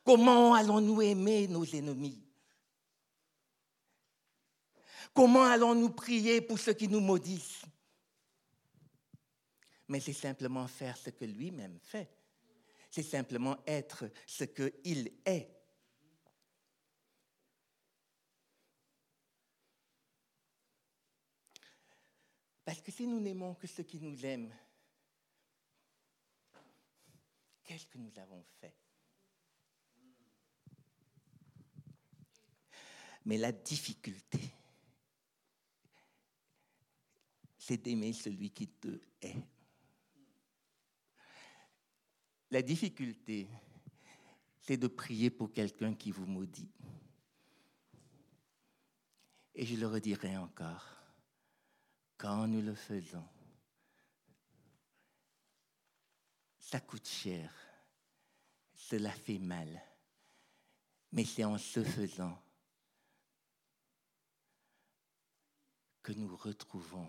Comment 0.04 0.54
allons-nous 0.54 1.02
aimer 1.02 1.48
nos 1.48 1.64
ennemis? 1.64 2.31
Comment 5.14 5.44
allons-nous 5.44 5.90
prier 5.90 6.40
pour 6.40 6.58
ceux 6.58 6.72
qui 6.72 6.88
nous 6.88 7.00
maudissent? 7.00 7.62
Mais 9.88 10.00
c'est 10.00 10.12
simplement 10.12 10.66
faire 10.66 10.96
ce 10.96 11.10
que 11.10 11.24
lui-même 11.24 11.78
fait. 11.80 12.08
C'est 12.90 13.02
simplement 13.02 13.58
être 13.66 14.10
ce 14.26 14.44
qu'il 14.44 15.12
est. 15.24 15.48
Parce 22.64 22.80
que 22.80 22.92
si 22.92 23.06
nous 23.06 23.20
n'aimons 23.20 23.54
que 23.54 23.66
ceux 23.66 23.82
qui 23.82 24.00
nous 24.00 24.24
aiment, 24.24 24.54
qu'est-ce 27.64 27.86
que 27.86 27.98
nous 27.98 28.18
avons 28.18 28.42
fait? 28.60 28.74
Mais 33.24 33.36
la 33.36 33.52
difficulté, 33.52 34.40
c'est 37.64 37.76
d'aimer 37.76 38.12
celui 38.12 38.50
qui 38.50 38.66
te 38.66 39.00
hait. 39.20 39.40
La 42.50 42.60
difficulté, 42.60 43.48
c'est 44.58 44.76
de 44.76 44.88
prier 44.88 45.30
pour 45.30 45.52
quelqu'un 45.52 45.94
qui 45.94 46.10
vous 46.10 46.26
maudit. 46.26 46.72
Et 49.54 49.64
je 49.64 49.76
le 49.76 49.86
redirai 49.86 50.36
encore, 50.36 50.84
quand 52.16 52.48
nous 52.48 52.62
le 52.62 52.74
faisons, 52.74 53.28
ça 56.58 56.80
coûte 56.80 57.06
cher, 57.06 57.54
cela 58.74 59.12
fait 59.12 59.38
mal, 59.38 59.80
mais 61.12 61.24
c'est 61.24 61.44
en 61.44 61.58
ce 61.58 61.84
faisant 61.84 62.42
que 66.02 66.12
nous 66.12 66.36
retrouvons 66.36 67.08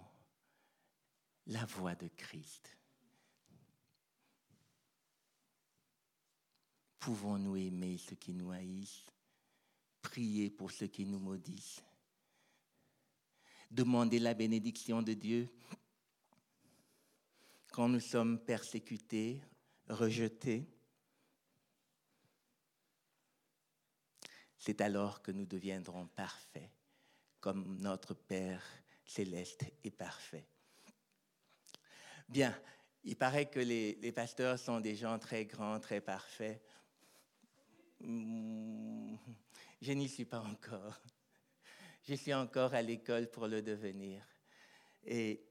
la 1.47 1.65
voix 1.65 1.95
de 1.95 2.07
Christ. 2.07 2.77
Pouvons-nous 6.99 7.57
aimer 7.57 7.97
ceux 7.97 8.15
qui 8.15 8.33
nous 8.33 8.51
haïssent, 8.51 9.05
prier 10.01 10.49
pour 10.49 10.71
ceux 10.71 10.87
qui 10.87 11.05
nous 11.05 11.19
maudissent, 11.19 11.83
demander 13.69 14.19
la 14.19 14.33
bénédiction 14.33 15.01
de 15.01 15.13
Dieu 15.13 15.49
quand 17.73 17.89
nous 17.89 17.99
sommes 17.99 18.39
persécutés, 18.39 19.41
rejetés? 19.89 20.65
C'est 24.57 24.79
alors 24.79 25.21
que 25.21 25.31
nous 25.31 25.45
deviendrons 25.45 26.07
parfaits, 26.07 26.71
comme 27.41 27.77
notre 27.79 28.13
Père 28.13 28.63
céleste 29.03 29.65
est 29.83 29.91
parfait. 29.91 30.47
Bien, 32.29 32.55
il 33.03 33.15
paraît 33.15 33.49
que 33.49 33.59
les, 33.59 34.11
pasteurs 34.11 34.57
sont 34.57 34.79
des 34.79 34.95
gens 34.95 35.19
très 35.19 35.45
grands, 35.45 35.79
très 35.79 36.01
parfaits. 36.01 36.61
Hmm, 37.99 39.15
je 39.81 39.91
n'y 39.91 40.07
suis 40.07 40.25
pas 40.25 40.39
encore. 40.39 41.01
Je 42.03 42.15
suis 42.15 42.33
encore 42.33 42.73
à 42.73 42.81
l'école 42.81 43.29
pour 43.29 43.47
le 43.47 43.61
devenir. 43.61 44.25
Et 45.05 45.45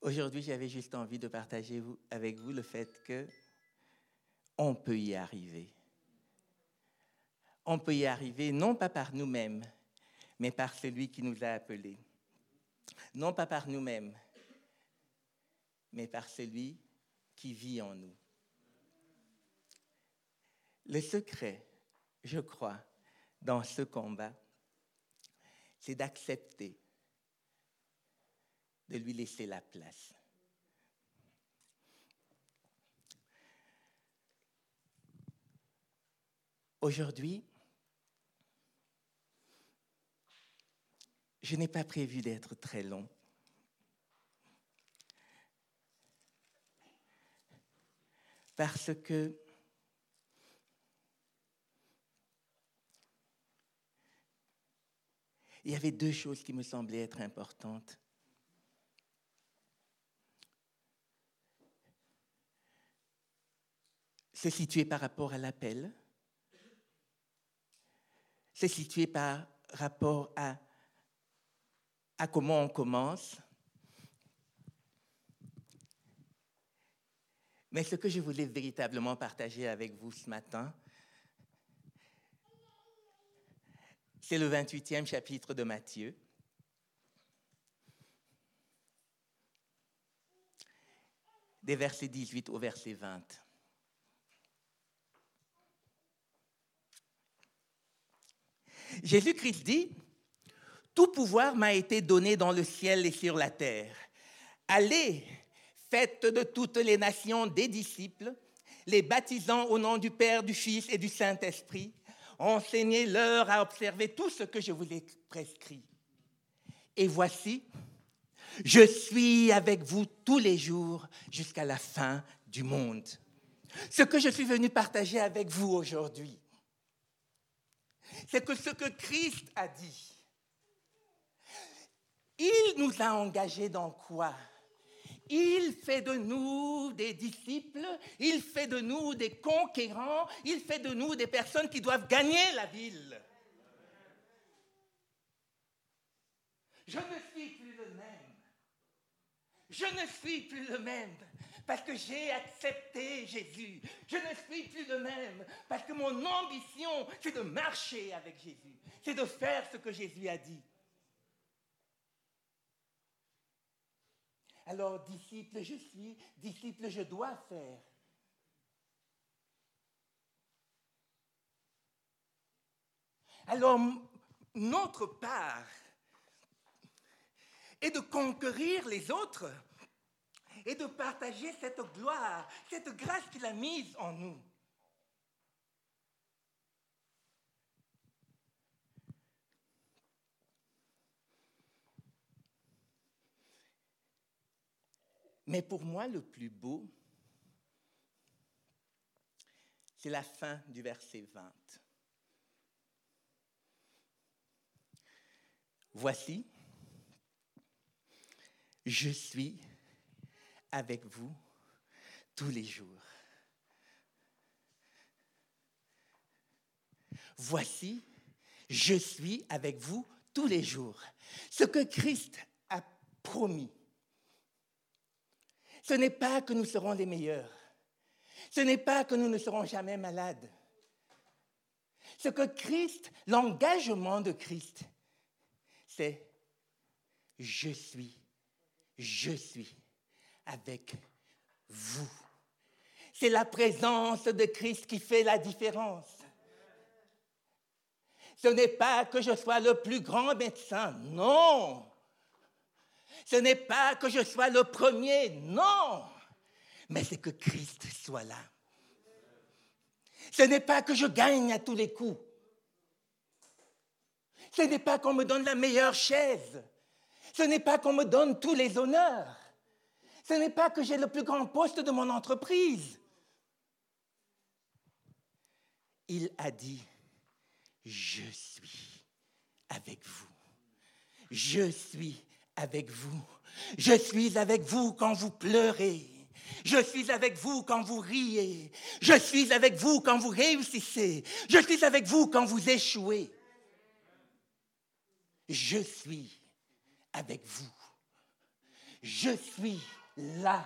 aujourd'hui, 0.00 0.42
j'avais 0.42 0.68
juste 0.68 0.94
envie 0.94 1.18
de 1.18 1.28
partager 1.28 1.82
avec 2.10 2.38
vous 2.38 2.52
le 2.52 2.62
fait 2.62 3.02
que 3.04 3.26
on 4.58 4.74
peut 4.74 4.98
y 4.98 5.14
arriver. 5.14 5.72
On 7.64 7.78
peut 7.78 7.94
y 7.94 8.06
arriver 8.06 8.52
non 8.52 8.74
pas 8.74 8.88
par 8.88 9.14
nous-mêmes, 9.14 9.62
mais 10.40 10.50
par 10.50 10.74
celui 10.74 11.10
qui 11.10 11.22
nous 11.22 11.44
a 11.44 11.48
appelés. 11.48 11.98
Non 13.14 13.32
pas 13.34 13.46
par 13.46 13.68
nous-mêmes, 13.68 14.18
mais 15.92 16.08
par 16.08 16.28
celui 16.28 16.80
qui 17.36 17.52
vit 17.52 17.82
en 17.82 17.94
nous. 17.94 18.16
Le 20.86 21.00
secret, 21.02 21.68
je 22.24 22.40
crois, 22.40 22.82
dans 23.42 23.62
ce 23.62 23.82
combat, 23.82 24.34
c'est 25.78 25.94
d'accepter 25.94 26.80
de 28.88 28.96
lui 28.96 29.12
laisser 29.12 29.44
la 29.44 29.60
place. 29.60 30.14
Aujourd'hui, 36.80 37.44
je 41.42 41.56
n'ai 41.56 41.68
pas 41.68 41.84
prévu 41.84 42.20
d'être 42.20 42.54
très 42.54 42.82
long. 42.82 43.08
Parce 48.56 48.94
que 49.02 49.38
il 55.64 55.72
y 55.72 55.76
avait 55.76 55.92
deux 55.92 56.12
choses 56.12 56.42
qui 56.42 56.52
me 56.52 56.62
semblaient 56.62 57.02
être 57.02 57.20
importantes. 57.20 57.98
Se 64.32 64.50
situer 64.50 64.84
par 64.84 65.00
rapport 65.00 65.32
à 65.32 65.38
l'appel 65.38 65.94
c'est 68.60 68.68
situé 68.68 69.06
par 69.06 69.46
rapport 69.72 70.30
à, 70.36 70.58
à 72.20 72.26
comment 72.26 72.60
on 72.60 72.68
commence. 72.68 73.38
Mais 77.70 77.82
ce 77.82 77.96
que 77.96 78.10
je 78.10 78.20
voulais 78.20 78.44
véritablement 78.44 79.16
partager 79.16 79.66
avec 79.66 79.94
vous 79.94 80.12
ce 80.12 80.28
matin, 80.28 80.74
c'est 84.20 84.36
le 84.36 84.50
28e 84.50 85.06
chapitre 85.06 85.54
de 85.54 85.62
Matthieu. 85.62 86.14
Des 91.62 91.76
versets 91.76 92.08
18 92.08 92.50
au 92.50 92.58
verset 92.58 92.92
20. 92.92 93.22
Jésus-Christ 99.04 99.62
dit, 99.64 99.96
Tout 100.94 101.08
pouvoir 101.08 101.54
m'a 101.54 101.72
été 101.72 102.00
donné 102.00 102.36
dans 102.36 102.52
le 102.52 102.64
ciel 102.64 103.06
et 103.06 103.12
sur 103.12 103.36
la 103.36 103.50
terre. 103.50 103.94
Allez, 104.68 105.24
faites 105.90 106.26
de 106.26 106.42
toutes 106.42 106.76
les 106.76 106.96
nations 106.96 107.46
des 107.46 107.68
disciples, 107.68 108.34
les 108.86 109.02
baptisant 109.02 109.64
au 109.66 109.78
nom 109.78 109.98
du 109.98 110.10
Père, 110.10 110.42
du 110.42 110.54
Fils 110.54 110.86
et 110.88 110.98
du 110.98 111.08
Saint-Esprit. 111.08 111.92
Enseignez-leur 112.38 113.50
à 113.50 113.62
observer 113.62 114.08
tout 114.08 114.30
ce 114.30 114.44
que 114.44 114.60
je 114.60 114.72
vous 114.72 114.90
ai 114.92 115.04
prescrit. 115.28 115.82
Et 116.96 117.06
voici, 117.06 117.62
je 118.64 118.86
suis 118.86 119.52
avec 119.52 119.82
vous 119.82 120.06
tous 120.06 120.38
les 120.38 120.58
jours 120.58 121.06
jusqu'à 121.30 121.64
la 121.64 121.76
fin 121.76 122.24
du 122.46 122.62
monde. 122.62 123.06
Ce 123.90 124.02
que 124.02 124.18
je 124.18 124.28
suis 124.28 124.44
venu 124.44 124.68
partager 124.68 125.20
avec 125.20 125.48
vous 125.48 125.68
aujourd'hui, 125.68 126.38
c'est 128.28 128.44
que 128.44 128.54
ce 128.54 128.70
que 128.70 128.88
Christ 128.88 129.46
a 129.54 129.68
dit, 129.68 130.12
il 132.40 132.74
nous 132.78 133.02
a 133.02 133.12
engagés 133.12 133.68
dans 133.68 133.90
quoi? 133.90 134.34
Il 135.28 135.72
fait 135.72 136.00
de 136.00 136.14
nous 136.14 136.92
des 136.92 137.14
disciples, 137.14 137.86
il 138.18 138.42
fait 138.42 138.66
de 138.66 138.80
nous 138.80 139.14
des 139.14 139.30
conquérants, 139.36 140.26
il 140.44 140.60
fait 140.60 140.80
de 140.80 140.92
nous 140.92 141.14
des 141.14 141.26
personnes 141.26 141.68
qui 141.68 141.80
doivent 141.80 142.08
gagner 142.08 142.52
la 142.56 142.66
ville. 142.66 143.20
Je 146.88 146.98
ne 146.98 147.02
suis 147.32 147.50
plus 147.50 147.76
le 147.76 147.94
même. 147.94 148.20
Je 149.68 149.84
ne 149.84 150.06
suis 150.08 150.40
plus 150.40 150.66
le 150.66 150.78
même 150.78 151.14
parce 151.64 151.82
que 151.82 151.94
j'ai 151.94 152.32
accepté 152.32 153.26
Jésus. 153.26 153.80
Je 154.08 154.16
ne 154.16 154.34
suis 154.48 154.68
plus 154.68 154.88
le 154.88 154.98
même 154.98 155.46
parce 155.68 155.84
que 155.84 155.92
mon 155.92 156.24
ambition, 156.24 157.06
c'est 157.20 157.36
de 157.36 157.42
marcher 157.42 158.12
avec 158.14 158.36
Jésus. 158.38 158.80
C'est 159.04 159.14
de 159.14 159.24
faire 159.24 159.64
ce 159.70 159.76
que 159.76 159.92
Jésus 159.92 160.28
a 160.28 160.36
dit. 160.36 160.60
Alors, 164.70 165.00
disciple 165.00 165.64
je 165.64 165.74
suis, 165.74 166.16
disciple 166.36 166.88
je 166.88 167.02
dois 167.02 167.36
faire. 167.48 167.80
Alors, 173.48 173.80
notre 174.54 175.06
part 175.06 175.66
est 177.80 177.90
de 177.90 177.98
conquérir 177.98 178.86
les 178.86 179.10
autres 179.10 179.52
et 180.64 180.76
de 180.76 180.86
partager 180.86 181.52
cette 181.54 181.80
gloire, 181.94 182.48
cette 182.68 182.96
grâce 182.96 183.26
qu'il 183.32 183.44
a 183.44 183.52
mise 183.52 183.96
en 183.98 184.12
nous. 184.12 184.40
Mais 195.50 195.62
pour 195.62 195.84
moi, 195.84 196.06
le 196.06 196.22
plus 196.22 196.48
beau, 196.48 196.88
c'est 199.96 200.08
la 200.08 200.22
fin 200.22 200.62
du 200.68 200.80
verset 200.80 201.26
20. 201.34 201.52
Voici, 205.92 206.46
je 208.86 209.10
suis 209.10 209.60
avec 210.70 211.04
vous 211.06 211.34
tous 212.36 212.50
les 212.50 212.62
jours. 212.62 213.02
Voici, 217.36 218.04
je 218.68 218.94
suis 218.94 219.44
avec 219.48 219.78
vous 219.78 220.06
tous 220.32 220.46
les 220.46 220.62
jours. 220.62 221.02
Ce 221.50 221.64
que 221.64 221.82
Christ 221.82 222.38
a 222.68 222.84
promis, 223.24 223.72
ce 225.82 225.94
n'est 225.94 226.10
pas 226.10 226.42
que 226.42 226.52
nous 226.52 226.64
serons 226.64 226.92
les 226.92 227.06
meilleurs. 227.06 227.50
Ce 228.50 228.60
n'est 228.60 228.78
pas 228.78 229.04
que 229.04 229.14
nous 229.14 229.28
ne 229.28 229.38
serons 229.38 229.64
jamais 229.64 229.96
malades. 229.96 230.50
Ce 232.18 232.28
que 232.28 232.46
Christ, 232.46 233.12
l'engagement 233.26 234.20
de 234.20 234.32
Christ, 234.32 234.80
c'est 235.86 236.26
je 237.38 237.70
suis, 237.70 238.18
je 238.98 239.32
suis 239.32 239.74
avec 240.46 240.94
vous. 241.68 242.08
C'est 243.12 243.28
la 243.28 243.44
présence 243.44 244.24
de 244.24 244.44
Christ 244.44 244.86
qui 244.86 244.98
fait 244.98 245.22
la 245.22 245.38
différence. 245.38 246.08
Ce 248.36 248.48
n'est 248.48 248.68
pas 248.68 249.04
que 249.04 249.20
je 249.20 249.36
sois 249.36 249.60
le 249.60 249.80
plus 249.80 250.00
grand 250.00 250.34
médecin, 250.34 250.92
non. 250.92 251.89
Ce 253.24 253.36
n'est 253.36 253.56
pas 253.56 253.94
que 253.96 254.08
je 254.08 254.24
sois 254.24 254.48
le 254.48 254.64
premier, 254.64 255.30
non. 255.30 256.04
Mais 256.88 257.04
c'est 257.04 257.18
que 257.18 257.30
Christ 257.30 257.86
soit 257.92 258.24
là. 258.24 258.38
Ce 260.32 260.42
n'est 260.42 260.60
pas 260.60 260.82
que 260.82 260.94
je 260.94 261.06
gagne 261.06 261.52
à 261.52 261.58
tous 261.58 261.74
les 261.74 261.92
coups. 261.92 262.18
Ce 264.52 264.62
n'est 264.62 264.78
pas 264.78 264.98
qu'on 264.98 265.14
me 265.14 265.24
donne 265.24 265.44
la 265.44 265.54
meilleure 265.54 265.94
chaise. 265.94 266.62
Ce 267.34 267.42
n'est 267.42 267.60
pas 267.60 267.78
qu'on 267.78 267.92
me 267.92 268.04
donne 268.04 268.38
tous 268.40 268.54
les 268.54 268.76
honneurs. 268.78 269.36
Ce 270.24 270.34
n'est 270.34 270.50
pas 270.50 270.70
que 270.70 270.82
j'ai 270.82 270.96
le 270.96 271.06
plus 271.06 271.22
grand 271.22 271.46
poste 271.46 271.80
de 271.80 271.90
mon 271.90 272.08
entreprise. 272.10 273.00
Il 276.08 276.30
a 276.38 276.50
dit, 276.50 276.82
je 277.84 278.22
suis 278.30 279.04
avec 279.68 280.04
vous. 280.04 280.26
Je 281.30 281.70
suis 281.70 282.24
avec 282.60 282.90
vous. 282.90 283.22
Je 283.78 283.92
suis 283.92 284.38
avec 284.38 284.62
vous 284.62 284.92
quand 284.92 285.14
vous 285.14 285.30
pleurez. 285.30 286.06
Je 286.64 286.82
suis 286.82 287.10
avec 287.10 287.36
vous 287.36 287.62
quand 287.62 287.82
vous 287.82 288.00
riez. 288.00 288.70
Je 289.00 289.18
suis 289.18 289.52
avec 289.52 289.74
vous 289.76 290.00
quand 290.00 290.18
vous 290.18 290.28
réussissez. 290.28 291.24
Je 291.48 291.58
suis 291.58 291.84
avec 291.84 292.06
vous 292.06 292.26
quand 292.26 292.44
vous 292.44 292.68
échouez. 292.68 293.30
Je 295.48 295.78
suis 295.78 296.38
avec 297.12 297.42
vous. 297.44 297.70
Je 299.02 299.30
suis 299.30 299.80
là. 300.16 300.64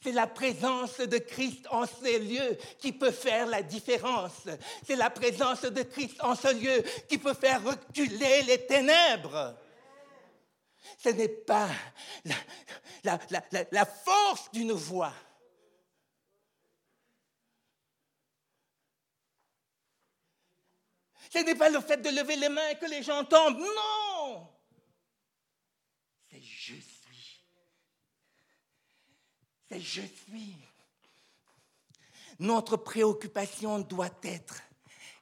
C'est 0.00 0.12
la 0.12 0.28
présence 0.28 0.98
de 0.98 1.18
Christ 1.18 1.66
en 1.70 1.84
ces 1.84 2.20
lieux 2.20 2.56
qui 2.78 2.92
peut 2.92 3.10
faire 3.10 3.46
la 3.46 3.62
différence. 3.62 4.46
C'est 4.86 4.94
la 4.94 5.10
présence 5.10 5.62
de 5.62 5.82
Christ 5.82 6.16
en 6.20 6.36
ce 6.36 6.54
lieu 6.54 6.84
qui 7.08 7.18
peut 7.18 7.34
faire 7.34 7.64
reculer 7.64 8.42
les 8.42 8.64
ténèbres. 8.64 9.56
Ce 10.98 11.08
n'est 11.10 11.28
pas 11.28 11.68
la, 13.04 13.86
force 13.86 14.50
d'une 14.52 14.72
voix. 14.72 15.14
Ce 21.30 21.38
n'est 21.38 21.54
pas 21.54 21.68
le 21.68 21.80
fait 21.80 21.98
de 21.98 22.08
lever 22.08 22.36
les 22.36 22.48
mains 22.48 22.68
et 22.70 22.78
que 22.78 22.86
les 22.86 23.02
gens 23.02 23.24
tombent. 23.24 23.58
Non. 23.58 24.48
C'est 26.30 26.40
je 26.40 26.74
suis. 26.74 27.44
C'est 29.68 29.80
je 29.80 30.02
suis. 30.02 30.56
Notre 32.38 32.76
préoccupation 32.76 33.80
doit 33.80 34.10
être, 34.22 34.62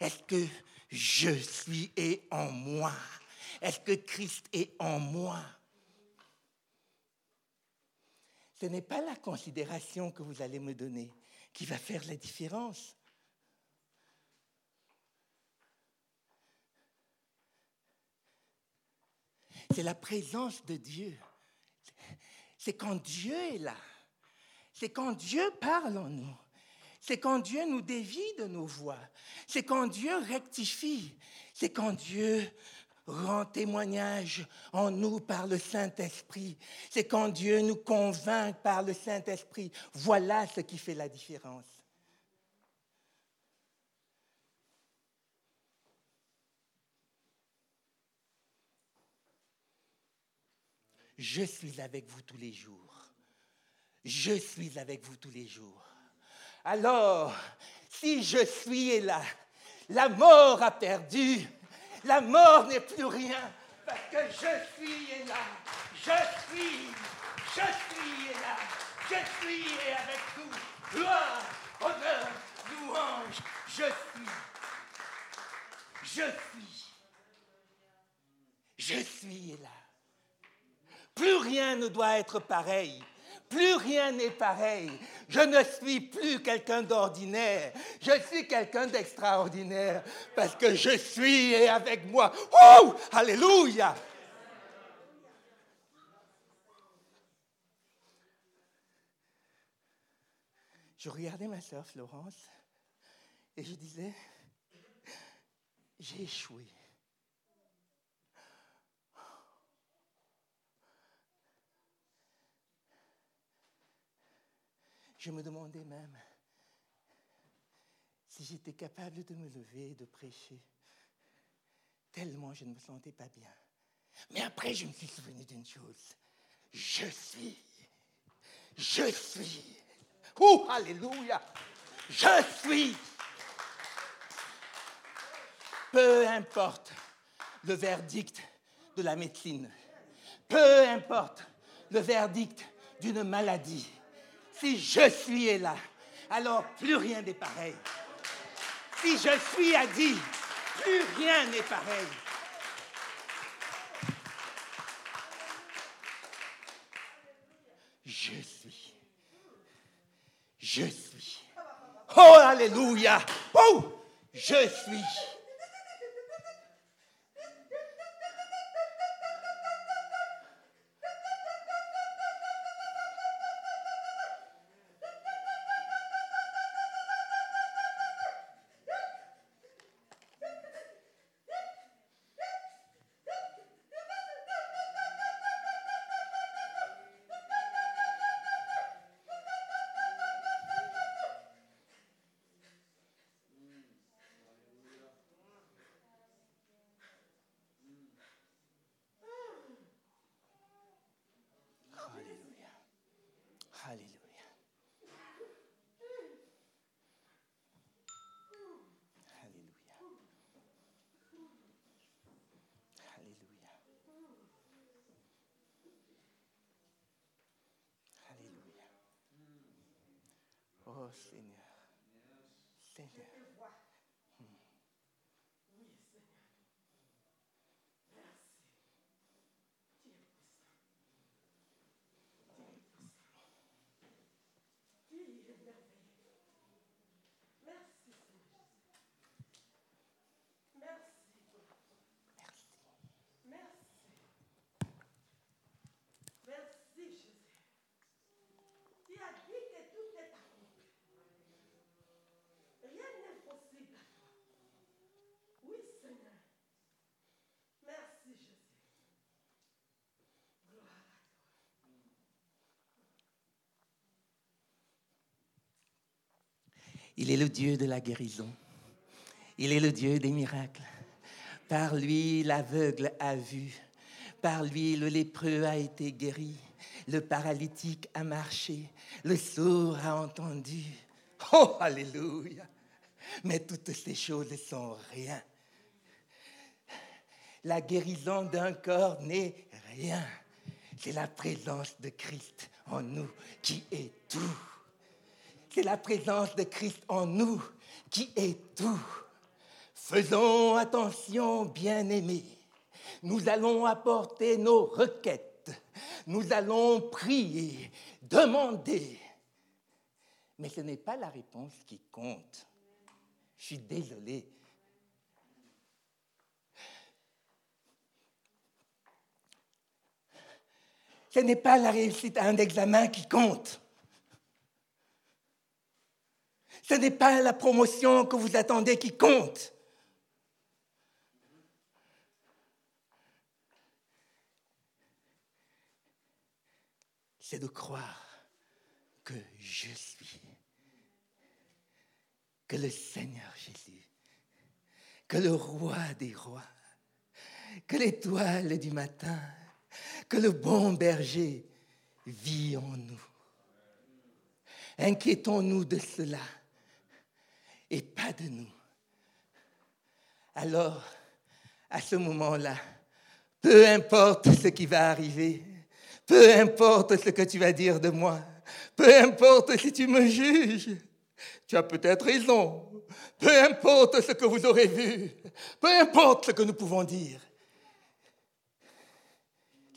est-ce 0.01 0.19
que 0.25 0.47
je 0.91 1.31
suis 1.31 1.91
et 1.97 2.27
en 2.31 2.51
moi? 2.51 2.93
Est-ce 3.61 3.81
que 3.81 3.93
Christ 3.93 4.47
est 4.53 4.75
en 4.79 4.99
moi? 4.99 5.43
Ce 8.61 8.67
n'est 8.67 8.83
pas 8.83 9.01
la 9.03 9.17
considération 9.17 10.11
que 10.11 10.23
vous 10.23 10.41
allez 10.43 10.59
me 10.59 10.75
donner 10.75 11.13
qui 11.53 11.67
va 11.67 11.79
faire 11.79 12.05
la 12.07 12.17
différence. 12.17 12.97
c'est 19.75 19.83
la 19.83 19.95
présence 19.95 20.65
de 20.65 20.77
Dieu. 20.77 21.19
C'est 22.57 22.75
quand 22.75 22.97
Dieu 22.97 23.35
est 23.35 23.59
là. 23.59 23.77
C'est 24.73 24.91
quand 24.91 25.13
Dieu 25.13 25.43
parle 25.61 25.99
en 25.99 26.09
nous. 26.09 26.37
C'est 27.01 27.19
quand 27.19 27.39
Dieu 27.39 27.65
nous 27.67 27.83
dévie 27.83 28.35
de 28.39 28.45
nos 28.45 28.67
voix. 28.67 28.99
C'est 29.47 29.65
quand 29.65 29.87
Dieu 29.87 30.17
rectifie. 30.17 31.19
C'est 31.53 31.71
quand 31.71 31.93
Dieu 31.93 32.51
rend 33.07 33.45
témoignage 33.45 34.47
en 34.73 34.91
nous 34.91 35.21
par 35.21 35.47
le 35.47 35.59
Saint-Esprit. 35.59 36.57
C'est 36.91 37.05
quand 37.05 37.29
Dieu 37.29 37.61
nous 37.61 37.77
convainc 37.77 38.57
par 38.63 38.83
le 38.83 38.93
Saint-Esprit. 38.93 39.71
Voilà 39.95 40.47
ce 40.47 40.61
qui 40.61 40.79
fait 40.79 40.95
la 40.95 41.09
différence. 41.09 41.77
je 51.19 51.43
suis 51.43 51.81
avec 51.81 52.09
vous 52.09 52.23
tous 52.23 52.37
les 52.37 52.53
jours. 52.53 52.95
Je 54.05 54.35
suis 54.35 54.79
avec 54.79 55.05
vous 55.05 55.17
tous 55.17 55.31
les 55.31 55.47
jours. 55.47 55.83
Alors, 56.65 57.35
si 57.89 58.23
je 58.23 58.45
suis 58.45 59.01
là, 59.01 59.23
la 59.89 60.09
mort 60.09 60.63
a 60.63 60.71
perdu. 60.71 61.47
La 62.07 62.21
mort 62.21 62.67
n'est 62.67 62.81
plus 62.81 63.05
rien 63.05 63.51
parce 63.85 63.99
que 64.11 64.19
je 64.31 64.85
suis 64.85 65.25
là. 65.27 65.35
Je 65.95 66.03
suis, 66.03 66.89
je 67.49 67.61
suis 67.61 68.29
là. 68.35 68.57
Je 69.09 69.47
suis 69.47 69.73
avec 69.91 70.21
vous. 70.37 70.99
Gloire, 70.99 71.43
honneur, 71.81 72.29
louange. 72.71 73.43
Je 73.69 73.85
suis. 73.85 74.29
Je 76.03 76.23
suis. 76.23 76.85
Je 78.79 79.03
suis 79.03 79.59
là. 79.61 79.69
Plus 81.15 81.37
rien 81.39 81.77
ne 81.77 81.89
doit 81.89 82.19
être 82.19 82.39
pareil. 82.39 83.03
Plus 83.49 83.75
rien 83.75 84.13
n'est 84.13 84.31
pareil. 84.31 84.91
Je 85.29 85.41
ne 85.41 85.63
suis 85.65 86.01
plus 86.01 86.41
quelqu'un 86.41 86.83
d'ordinaire. 86.83 87.73
Je 88.01 88.13
suis 88.29 88.47
quelqu'un 88.47 88.87
d'extraordinaire 88.87 90.05
parce 90.35 90.55
que 90.55 90.75
je 90.75 90.97
suis 90.97 91.55
avec 91.67 92.07
moi. 92.07 92.33
Oh, 92.53 92.95
alléluia. 93.13 93.95
Je 100.99 101.11
regardais 101.11 101.47
ma 101.47 101.61
soeur 101.61 101.87
Florence 101.87 102.51
et 103.57 103.63
je 103.63 103.75
disais, 103.75 104.13
j'ai 105.99 106.23
échoué. 106.23 106.67
Je 115.27 115.33
me 115.33 115.43
demandais 115.43 115.83
même 115.83 116.17
si 118.29 118.45
j'étais 118.45 118.75
capable 118.75 119.25
de 119.25 119.35
me 119.35 119.49
lever 119.49 119.91
et 119.91 119.95
de 119.97 120.05
prêcher, 120.05 120.63
tellement 122.13 122.55
je 122.55 122.65
ne 122.65 122.73
me 122.73 122.79
sentais 122.79 123.11
pas 123.11 123.27
bien. 123.35 123.51
Mais 124.31 124.43
après, 124.43 124.73
je 124.73 124.87
me 124.87 124.93
suis 124.93 125.09
souvenu 125.09 125.45
d'une 125.45 125.67
chose. 125.67 126.15
Je 126.73 127.07
suis. 127.07 127.61
Je 128.77 129.11
suis. 129.11 129.65
Oh, 130.39 130.69
alléluia. 130.71 131.43
Je 132.09 132.45
suis. 132.63 132.97
Peu 135.91 136.29
importe 136.29 136.93
le 137.65 137.75
verdict 137.75 138.41
de 138.97 139.03
la 139.03 139.17
médecine. 139.17 139.69
Peu 140.47 140.89
importe 140.89 141.45
le 141.91 141.99
verdict 141.99 142.65
d'une 143.01 143.25
maladie 143.25 143.91
si 144.59 144.79
je 144.79 145.09
suis 145.11 145.59
là, 145.59 145.77
alors 146.31 146.65
plus 146.79 146.97
rien 146.97 147.23
n'est 147.23 147.35
pareil. 147.35 147.75
Si 149.03 149.17
je 149.19 149.39
suis 149.53 149.75
a 149.75 149.87
dit, 149.87 150.17
plus 150.81 151.03
rien 151.19 151.47
n'est 151.47 151.63
pareil. 151.63 152.07
Je 158.05 158.33
suis. 158.43 158.95
Je 160.59 160.87
suis. 160.87 161.43
Oh, 162.17 162.39
Alléluia. 162.41 163.21
Oh, 163.55 164.03
je 164.33 164.69
suis. 164.69 165.36
Oh 221.07 221.13
Seigneur. 221.15 221.63
Seigneur. 222.97 223.27
Merci 246.47 247.13
Jésus. 247.13 247.47
Tu 249.07 249.15
as 249.15 249.33
dit 249.47 249.63
que 249.71 249.81
tout 249.93 250.09
est 250.17 250.33
accompli. 250.33 250.87
Rien 252.83 253.11
n'est 253.23 253.41
possible 253.45 253.95
à 253.95 254.05
toi. 254.17 254.31
Oui, 255.65 255.75
Seigneur. 256.01 256.39
Merci 257.83 258.35
Jésus. 258.35 258.71
Gloire 260.71 260.87
à 260.87 261.03
toi. 261.11 261.27
Il 267.17 267.31
est 267.31 267.37
le 267.37 267.49
Dieu 267.49 267.77
de 267.77 267.87
la 267.87 268.01
guérison. 268.01 268.49
Il 269.59 269.73
est 269.73 269.81
le 269.81 269.93
Dieu 269.93 270.19
des 270.19 270.31
miracles. 270.31 270.83
Par 271.69 271.95
lui, 271.95 272.43
l'aveugle 272.43 273.13
a 273.19 273.35
vu. 273.37 273.75
Par 274.43 274.65
lui, 274.65 274.97
le 274.97 275.09
lépreux 275.09 275.65
a 275.65 275.77
été 275.77 276.13
guéri. 276.13 276.55
Le 277.09 277.21
paralytique 277.21 278.09
a 278.15 278.23
marché. 278.23 278.91
Le 279.25 279.37
sourd 279.37 279.97
a 280.05 280.21
entendu. 280.23 280.85
Oh, 281.53 281.77
Alléluia. 281.81 282.65
Mais 283.45 283.61
toutes 283.61 283.93
ces 283.93 284.15
choses 284.15 284.55
sont 284.69 284.97
rien. 285.13 285.43
La 287.65 287.81
guérison 287.81 288.45
d'un 288.45 288.73
corps 288.73 289.21
n'est 289.23 289.67
rien. 289.95 290.25
C'est 290.99 291.13
la 291.13 291.27
présence 291.27 292.01
de 292.01 292.11
Christ 292.11 292.71
en 292.87 293.03
nous 293.03 293.29
qui 293.63 293.85
est 293.91 294.29
tout. 294.29 294.57
C'est 295.77 295.83
la 295.83 295.99
présence 295.99 296.57
de 296.57 296.63
Christ 296.63 297.03
en 297.07 297.27
nous 297.27 297.63
qui 298.09 298.33
est 298.35 298.75
tout. 298.75 298.99
Faisons 299.95 300.75
attention, 300.75 301.67
bien-aimés. 301.67 302.47
Nous 303.23 303.47
allons 303.47 303.85
apporter 303.85 304.57
nos 304.57 304.87
requêtes. 304.87 305.71
Nous 306.27 306.51
allons 306.55 307.03
prier, 307.11 307.91
demander. 308.23 309.21
Mais 310.59 310.71
ce 310.71 310.81
n'est 310.81 310.97
pas 310.97 311.19
la 311.19 311.29
réponse 311.29 311.75
qui 311.87 312.01
compte. 312.11 312.67
Je 313.59 313.67
suis 313.67 313.79
désolé. 313.79 314.49
Ce 321.29 321.41
n'est 321.41 321.55
pas 321.55 321.77
la 321.77 321.91
réussite 321.91 322.39
à 322.39 322.45
un 322.45 322.57
examen 322.57 323.09
qui 323.09 323.29
compte. 323.29 323.83
Ce 326.89 326.95
n'est 326.95 327.11
pas 327.11 327.43
la 327.43 327.53
promotion 327.53 328.25
que 328.25 328.37
vous 328.37 328.55
attendez 328.55 328.97
qui 328.97 329.17
compte. 329.17 329.73
C'est 337.41 337.59
de 337.59 337.67
croire 337.67 338.25
que 339.25 339.35
je 339.59 339.89
suis, 339.97 340.41
que 342.69 342.77
le 342.77 342.89
Seigneur 342.89 343.53
Jésus, 343.57 344.09
que 345.27 345.39
le 345.39 345.55
roi 345.55 346.15
des 346.21 346.35
rois, 346.35 346.63
que 347.89 347.97
l'étoile 347.97 348.79
du 348.79 348.93
matin, 348.93 349.41
que 350.29 350.37
le 350.37 350.53
bon 350.53 350.93
berger 350.93 351.69
vit 352.27 352.77
en 352.77 352.97
nous. 352.97 353.27
Inquiétons-nous 354.99 355.85
de 355.85 355.99
cela 355.99 356.39
et 357.91 358.03
pas 358.03 358.33
de 358.33 358.49
nous. 358.49 358.69
Alors, 360.55 361.03
à 361.91 362.01
ce 362.01 362.17
moment-là, 362.17 362.77
peu 363.61 363.87
importe 363.87 364.53
ce 364.55 364.69
qui 364.69 364.87
va 364.87 365.11
arriver, 365.11 365.63
peu 366.27 366.55
importe 366.55 367.17
ce 367.17 367.31
que 367.31 367.43
tu 367.43 367.59
vas 367.59 367.73
dire 367.73 368.01
de 368.01 368.11
moi, 368.11 368.41
peu 368.95 369.15
importe 369.23 369.77
si 369.77 369.93
tu 369.93 370.07
me 370.07 370.27
juges, 370.27 370.97
tu 371.67 371.77
as 371.77 371.83
peut-être 371.83 372.25
raison, 372.25 372.91
peu 373.39 373.63
importe 373.65 374.21
ce 374.21 374.33
que 374.33 374.45
vous 374.45 374.65
aurez 374.67 374.87
vu, 374.87 375.31
peu 375.81 376.01
importe 376.01 376.47
ce 376.47 376.51
que 376.53 376.63
nous 376.63 376.75
pouvons 376.75 377.05
dire, 377.05 377.41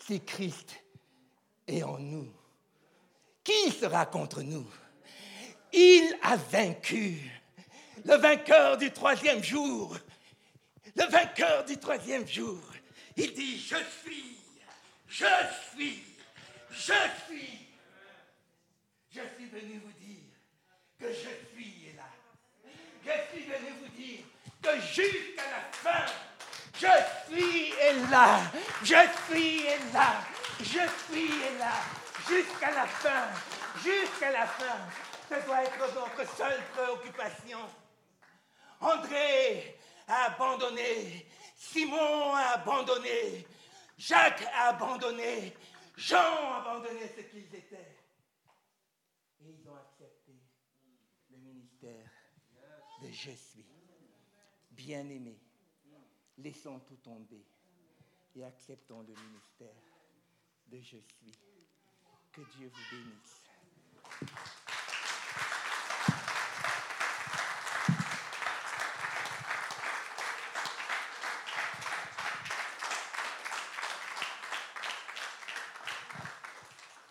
si 0.06 0.20
Christ 0.22 0.76
est 1.68 1.84
en 1.84 2.00
nous, 2.00 2.32
qui 3.44 3.72
sera 3.72 4.06
contre 4.06 4.42
nous? 4.42 4.68
Il 5.72 6.18
a 6.24 6.36
vaincu. 6.36 7.39
Le 8.10 8.16
vainqueur 8.16 8.76
du 8.76 8.92
troisième 8.92 9.44
jour. 9.44 9.96
Le 10.96 11.06
vainqueur 11.06 11.64
du 11.64 11.78
troisième 11.78 12.28
jour. 12.28 12.60
Il 13.16 13.32
dit, 13.36 13.60
je 13.60 13.76
suis, 14.02 14.40
je 15.08 15.26
suis, 15.72 16.04
je 16.72 16.94
suis. 17.28 17.68
Je 19.12 19.20
suis 19.20 19.46
venu 19.46 19.80
vous 19.86 19.94
dire 20.04 20.24
que 21.00 21.08
je 21.08 21.54
suis 21.54 21.94
là. 21.96 22.10
Je 23.06 23.38
suis 23.38 23.46
venu 23.46 23.74
vous 23.80 23.90
dire 23.96 24.26
que 24.64 24.82
jusqu'à 24.82 25.44
la 25.52 25.72
fin, 25.72 26.12
je 26.74 27.32
suis 27.32 27.74
là. 28.10 28.42
Je 28.82 28.88
suis 29.28 29.64
là. 29.94 30.24
Je 30.60 30.66
suis 30.66 31.60
là. 31.60 31.74
Jusqu'à 32.28 32.72
la 32.72 32.88
fin. 32.88 33.28
Jusqu'à 33.84 34.32
la 34.32 34.48
fin. 34.48 34.80
Ce 35.30 35.46
doit 35.46 35.64
être 35.64 35.94
notre 35.94 36.36
seule 36.36 36.62
préoccupation. 36.74 37.60
André 38.80 39.78
a 40.08 40.26
abandonné. 40.26 41.26
Simon 41.56 42.34
a 42.34 42.54
abandonné. 42.54 43.46
Jacques 43.98 44.46
a 44.54 44.70
abandonné. 44.70 45.54
Jean 45.98 46.18
a 46.18 46.62
abandonné 46.62 47.08
ce 47.16 47.22
qu'ils 47.22 47.54
étaient. 47.54 47.98
Et 49.42 49.50
ils 49.50 49.70
ont 49.70 49.76
accepté 49.76 50.34
le 51.32 51.38
ministère 51.38 52.10
de 53.02 53.12
Je 53.12 53.32
suis. 53.32 53.66
Bien-aimé, 54.72 55.38
laissons 56.38 56.80
tout 56.80 56.96
tomber 57.04 57.46
et 58.36 58.46
acceptons 58.46 59.02
le 59.02 59.14
ministère 59.14 59.76
de 60.68 60.78
Je 60.80 60.98
suis. 60.98 61.34
Que 62.32 62.42
Dieu 62.56 62.72
vous 62.74 62.96
bénisse. 62.96 63.44